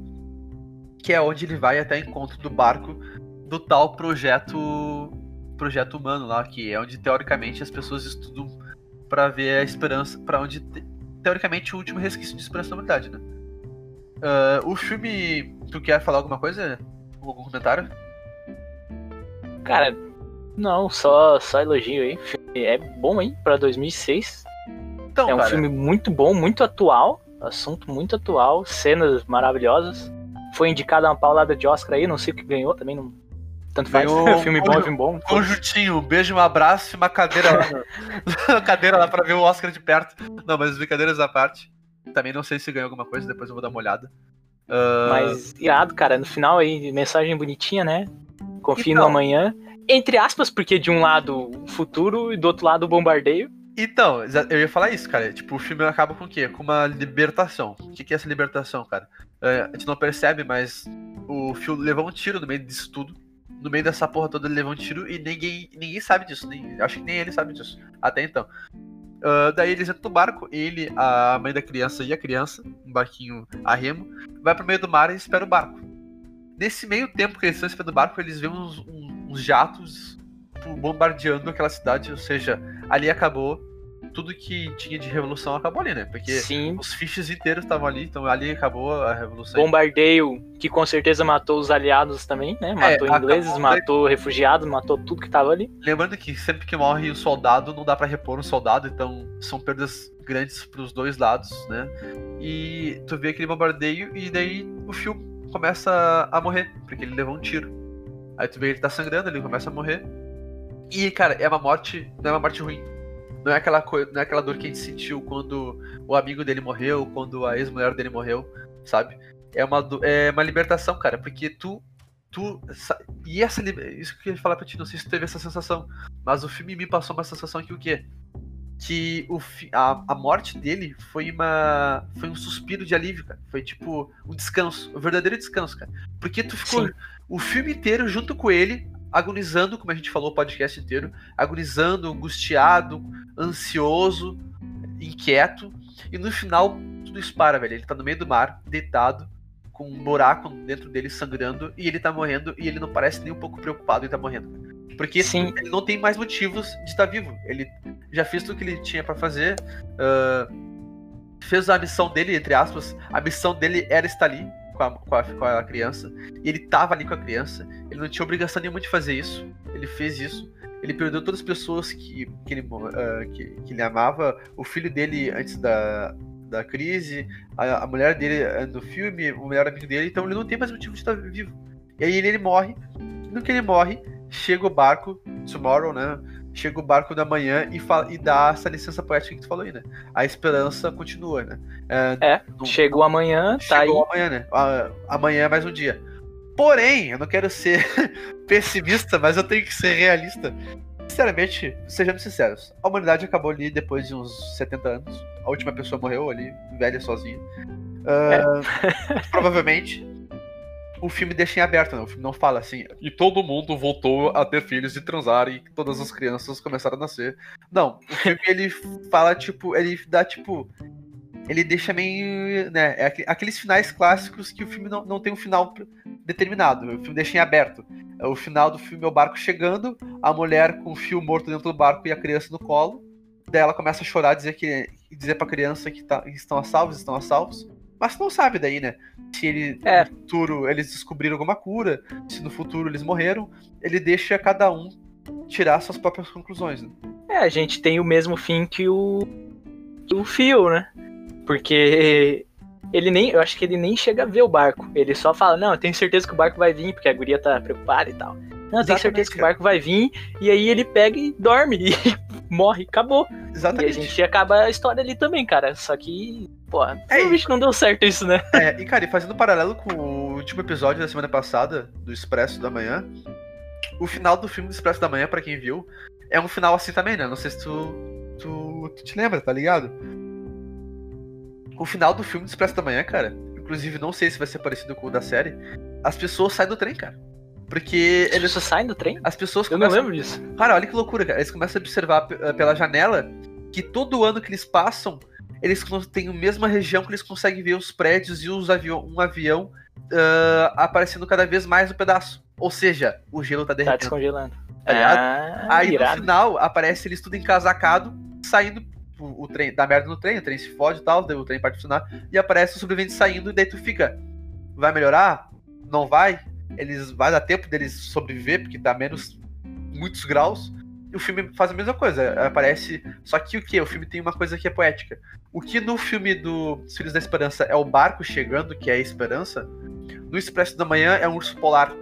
[1.03, 2.95] Que é onde ele vai até encontro do barco
[3.49, 5.11] do tal projeto
[5.59, 8.48] projeto humano lá, que é onde teoricamente as pessoas estudam
[9.09, 10.84] pra ver a esperança, pra onde te-
[11.22, 13.20] teoricamente o último resquício de esperança da humanidade, né?
[14.22, 16.78] Ah, o filme, tu quer falar alguma coisa?
[17.20, 17.88] Algum comentário?
[19.64, 19.94] Cara,
[20.56, 22.18] não, só, só elogio aí.
[22.54, 23.36] É bom, hein?
[23.44, 24.44] Pra 2006.
[25.11, 27.20] Então, é um cara, filme muito bom, muito atual.
[27.40, 28.64] Assunto muito atual.
[28.64, 30.12] Cenas maravilhosas.
[30.54, 32.96] Foi indicado a uma paulada de Oscar aí, não sei o que ganhou também.
[32.96, 33.12] Não...
[33.79, 34.11] Tanto faz.
[34.11, 35.20] Ganhou filme bom, filme bom.
[35.20, 37.66] Conjuntinho, um beijo, um abraço e uma cadeira lá.
[38.49, 40.16] uma cadeira lá pra ver o Oscar de perto.
[40.45, 41.70] Não, mas brincadeiras à parte.
[42.12, 44.11] Também não sei se ganhou alguma coisa, depois eu vou dar uma olhada.
[44.68, 45.11] Uh...
[45.11, 46.18] Mas irado, cara.
[46.18, 48.07] No final aí, mensagem bonitinha, né?
[48.62, 49.05] Confie Então.
[49.05, 49.55] no amanhã.
[49.89, 53.49] Entre aspas, porque de um lado o futuro e do outro lado o bombardeio.
[53.76, 55.33] Então, eu ia falar isso, cara.
[55.33, 56.49] Tipo, o filme acaba com o quê?
[56.49, 57.76] Com uma libertação.
[57.79, 59.09] O que é essa libertação, cara?
[59.41, 60.85] É, a gente não percebe, mas
[61.29, 63.14] o Phil levou um tiro no meio disso tudo.
[63.62, 66.46] No meio dessa porra toda ele levou um tiro e ninguém, ninguém sabe disso.
[66.48, 67.78] Nem, acho que nem ele sabe disso.
[68.00, 68.46] Até então.
[69.22, 72.92] Ah, daí eles entram no barco, ele, a mãe da criança e a criança, um
[72.92, 74.06] barquinho a remo,
[74.42, 75.80] vai pro meio do mar e espera o barco.
[76.56, 80.18] Nesse meio tempo que eles estão esperando o barco, eles veem uns, uns- uns jatos
[80.80, 83.61] bombardeando aquela cidade, ou seja, ali acabou
[84.12, 86.04] tudo que tinha de revolução acabou ali, né?
[86.04, 86.76] Porque Sim.
[86.78, 89.61] os fiches inteiros estavam ali, então ali acabou a revolução.
[89.62, 92.74] Bombardeio, que com certeza matou os aliados também, né?
[92.74, 95.70] Matou acabou- ingleses, matou refugiados, matou tudo que tava ali.
[95.80, 99.59] Lembrando que sempre que morre um soldado, não dá pra repor um soldado, então são
[99.61, 101.88] perdas grandes pros dois lados, né?
[102.40, 105.14] E tu vê aquele bombardeio e daí o Phil
[105.52, 107.72] começa a morrer, porque ele levou um tiro.
[108.36, 110.04] Aí tu vê ele tá sangrando, ele começa a morrer.
[110.90, 112.82] E, cara, é uma morte, não é uma morte ruim.
[113.49, 116.44] Não é aquela coisa, não é aquela dor que a gente sentiu quando o amigo
[116.44, 118.46] dele morreu, quando a ex-mulher dele morreu,
[118.84, 119.18] sabe?
[119.55, 121.82] É uma, é uma libertação, cara, porque tu
[122.30, 122.61] tu
[123.24, 125.38] e essa isso que eu queria falar pra ti, não sei se tu teve essa
[125.38, 125.88] sensação,
[126.26, 128.05] mas o filme me passou uma sensação que o quê?
[128.78, 129.40] Que o
[129.72, 133.40] a, a morte dele foi uma foi um suspiro de alívio, cara.
[133.51, 135.90] Foi tipo um descanso, um verdadeiro descanso, cara.
[136.20, 136.92] Porque tu ficou Sim.
[137.30, 142.11] o filme inteiro junto com ele, agonizando, como a gente falou o podcast inteiro, agonizando,
[142.11, 143.02] angustiado,
[143.38, 144.38] ansioso,
[145.00, 145.72] inquieto,
[146.12, 147.74] e no final tudo isso para, velho.
[147.74, 149.28] Ele tá no meio do mar, deitado,
[149.72, 153.32] com um buraco dentro dele sangrando, e ele tá morrendo, e ele não parece nem
[153.32, 154.68] um pouco preocupado em tá morrendo.
[154.96, 155.52] Porque Sim.
[155.56, 157.32] ele não tem mais motivos de estar vivo.
[157.44, 157.68] Ele
[158.12, 159.54] já fez tudo que ele tinha pra fazer,
[159.98, 160.48] ah,
[161.40, 164.46] fez a missão dele, entre aspas, a missão dele era estar ali
[164.79, 166.12] com a, com a, com a criança,
[166.43, 169.47] e ele tava ali com a criança, ele não tinha obrigação nenhuma de fazer isso,
[169.74, 170.51] ele fez isso.
[170.81, 174.89] Ele perdeu todas as pessoas que, que, ele, ah, que, que ele amava, o filho
[174.89, 176.14] dele antes da,
[176.49, 177.26] da crise,
[177.57, 180.57] a, a mulher dele ah, no filme, o melhor amigo dele, então ele não tem
[180.57, 181.53] mais motivo de estar vivo.
[181.99, 182.76] E aí ele, ele morre,
[183.33, 184.01] no que ele morre,
[184.31, 185.20] chega o barco,
[185.51, 186.16] tomorrow, né?
[186.59, 189.64] Chega o barco da manhã e, fala, e dá essa licença poética que tu falou
[189.64, 189.80] aí, né?
[190.12, 191.56] A esperança continua, né?
[191.88, 193.86] É, não- chegou amanhã, tá aí.
[193.86, 194.46] Chegou amanhã, né?
[194.52, 196.02] Ah, amanhã é mais um dia.
[196.56, 197.86] Porém, eu não quero ser
[198.48, 200.52] pessimista, mas eu tenho que ser realista.
[201.09, 205.24] Sinceramente, sejamos sinceros, a humanidade acabou ali depois de uns 70 anos.
[205.44, 207.38] A última pessoa morreu ali, velha sozinha.
[208.04, 208.61] Ah,
[209.30, 210.04] Provavelmente
[211.01, 212.03] o filme deixa em aberto, né?
[212.03, 212.84] O filme não fala assim.
[213.01, 217.01] E todo mundo voltou a ter filhos e transar e todas as crianças começaram a
[217.01, 217.36] nascer.
[217.70, 218.70] Não, o filme ele
[219.11, 220.68] fala tipo, ele dá tipo
[221.49, 222.70] ele deixa meio.
[222.70, 225.74] Né, é aqu- aqueles finais clássicos que o filme não, não tem um final
[226.24, 226.86] determinado.
[226.86, 227.84] O filme deixa em aberto.
[228.22, 231.72] O final do filme é o barco chegando, a mulher com o fio morto dentro
[231.72, 233.03] do barco e a criança no colo.
[233.51, 236.64] Daí ela começa a chorar, dizer que dizer pra criança que, tá, que estão a
[236.64, 237.66] salvos, estão a salvos.
[238.01, 238.94] Mas não sabe daí, né?
[239.34, 240.05] Se ele, É.
[240.05, 243.51] no futuro eles descobriram alguma cura, se no futuro eles morreram,
[243.82, 244.88] ele deixa cada um
[245.49, 246.82] tirar suas próprias conclusões.
[246.82, 246.88] Né?
[247.28, 249.26] É, a gente tem o mesmo fim que o,
[250.07, 250.88] que o Phil, né?
[251.46, 252.46] Porque
[252.92, 254.88] ele nem, eu acho que ele nem chega a ver o barco.
[254.94, 257.38] Ele só fala, não, eu tenho certeza que o barco vai vir, porque a guria
[257.40, 258.34] tá preocupada e tal.
[258.72, 261.76] Não, eu tenho certeza que o barco vai vir, e aí ele pega e dorme,
[261.88, 261.94] e
[262.51, 263.26] morre, acabou.
[263.30, 263.92] E a Exatamente.
[263.94, 265.74] gente acaba a história ali também, cara.
[265.74, 268.40] Só que, pô, É, realmente não deu certo isso, né?
[268.55, 272.12] É, e cara, e fazendo um paralelo com o último episódio da semana passada, do
[272.12, 273.05] Expresso da Manhã,
[274.01, 275.86] o final do filme do Expresso da Manhã, pra quem viu,
[276.30, 277.26] é um final assim também, né?
[277.26, 277.94] Não sei se tu,
[278.38, 279.90] tu, tu te lembra, tá ligado?
[281.78, 284.59] O final do filme do Expresso da Manhã, cara, inclusive não sei se vai ser
[284.59, 285.55] parecido com o da série,
[286.03, 287.18] as pessoas saem do trem, cara.
[287.69, 289.19] Porque Eles só saem do trem?
[289.23, 290.41] as pessoas Eu não lembro disso.
[290.57, 291.39] Cara, olha que loucura, cara.
[291.39, 293.31] Eles começam a observar eh, pela janela
[293.73, 295.19] que todo ano que eles passam,
[295.62, 299.21] eles têm a mesma região que eles conseguem ver os prédios e os avião, um
[299.21, 299.71] avião
[300.12, 302.43] ah, aparecendo cada vez mais no pedaço.
[302.59, 303.99] Ou seja, o gelo tá Tá derretendo.
[304.01, 304.55] descongelando.
[304.85, 305.19] Tá ligado?
[305.19, 306.21] ah, Aí no irado.
[306.21, 308.14] final aparece eles tudo encasacado,
[308.45, 308.83] saindo
[309.21, 311.61] o, o trem, dá merda no trem, o trem se fode e tal, o trem
[311.61, 314.19] parte funcionar, e aparece o sobrevivente saindo, e daí tu fica.
[314.75, 315.51] Vai melhorar?
[315.91, 316.41] Não vai?
[316.77, 320.73] Eles vai dar tempo deles sobreviver, porque tá menos muitos graus.
[321.12, 323.03] E o filme faz a mesma coisa, aparece.
[323.25, 323.81] Só que o que?
[323.81, 325.19] O filme tem uma coisa que é poética.
[325.53, 328.95] O que no filme do Os Filhos da Esperança é o barco chegando, que é
[328.95, 329.66] a esperança,
[330.31, 331.93] no Expresso da Manhã é um urso polar.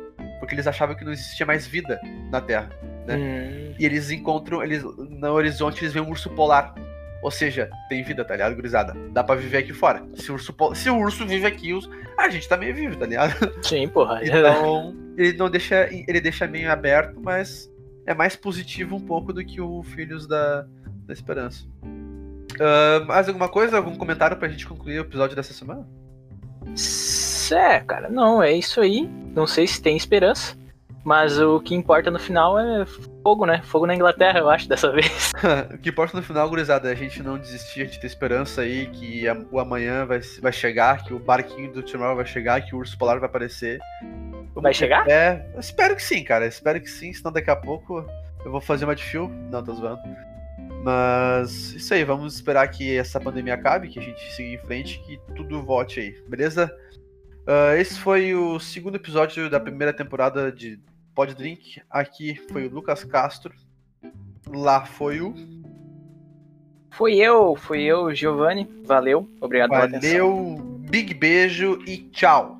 [0.41, 2.01] Porque eles achavam que não existia mais vida
[2.31, 2.69] na Terra
[3.07, 3.17] né?
[3.17, 6.75] Hum, e eles encontram, eles no horizonte eles veem um urso polar.
[7.23, 8.95] Ou seja, tem vida, tá ligado, gurizada?
[9.13, 10.05] Dá pra viver aqui fora.
[10.15, 11.89] Se o urso, se o urso vive aqui, os...
[12.27, 13.35] a gente também vive, tá ligado?
[13.63, 14.21] Sim, porra.
[14.23, 15.89] Então, ele não deixa.
[15.91, 17.71] Ele deixa meio aberto, mas
[18.07, 20.67] é mais positivo um pouco do que o Filhos da,
[21.07, 21.65] da Esperança.
[21.85, 23.77] Uh, mais alguma coisa?
[23.77, 25.87] Algum comentário pra gente concluir o episódio dessa semana?
[27.53, 29.09] É, cara, não, é isso aí.
[29.35, 30.57] Não sei se tem esperança.
[31.07, 32.85] Mas o que importa no final é
[33.23, 33.63] fogo, né?
[33.63, 35.31] Fogo na Inglaterra, eu acho, dessa vez.
[35.73, 38.63] o que importa no final, gurizada, é a gente não desistir, a gente ter esperança
[38.63, 42.75] aí que o amanhã vai, vai chegar, que o barquinho do Tomorrow vai chegar, que
[42.75, 43.79] o urso polar vai aparecer.
[44.57, 45.09] Vai chegar?
[45.09, 46.45] É, espero que sim, cara.
[46.45, 48.05] Espero que sim, senão daqui a pouco
[48.45, 49.29] eu vou fazer uma de fio.
[49.49, 50.03] Não, tô zoando.
[50.83, 55.01] Mas isso aí, vamos esperar que essa pandemia acabe, que a gente siga em frente,
[55.07, 56.69] que tudo volte aí, beleza?
[57.47, 60.81] Uh, esse foi o segundo episódio da primeira temporada de
[61.17, 61.81] Pod Drink.
[61.89, 63.55] Aqui foi o Lucas Castro.
[64.47, 65.35] Lá foi o.
[66.91, 68.69] Fui eu, fui eu, Giovanni.
[68.85, 70.57] Valeu, obrigado Valeu,
[70.91, 72.59] big beijo e tchau.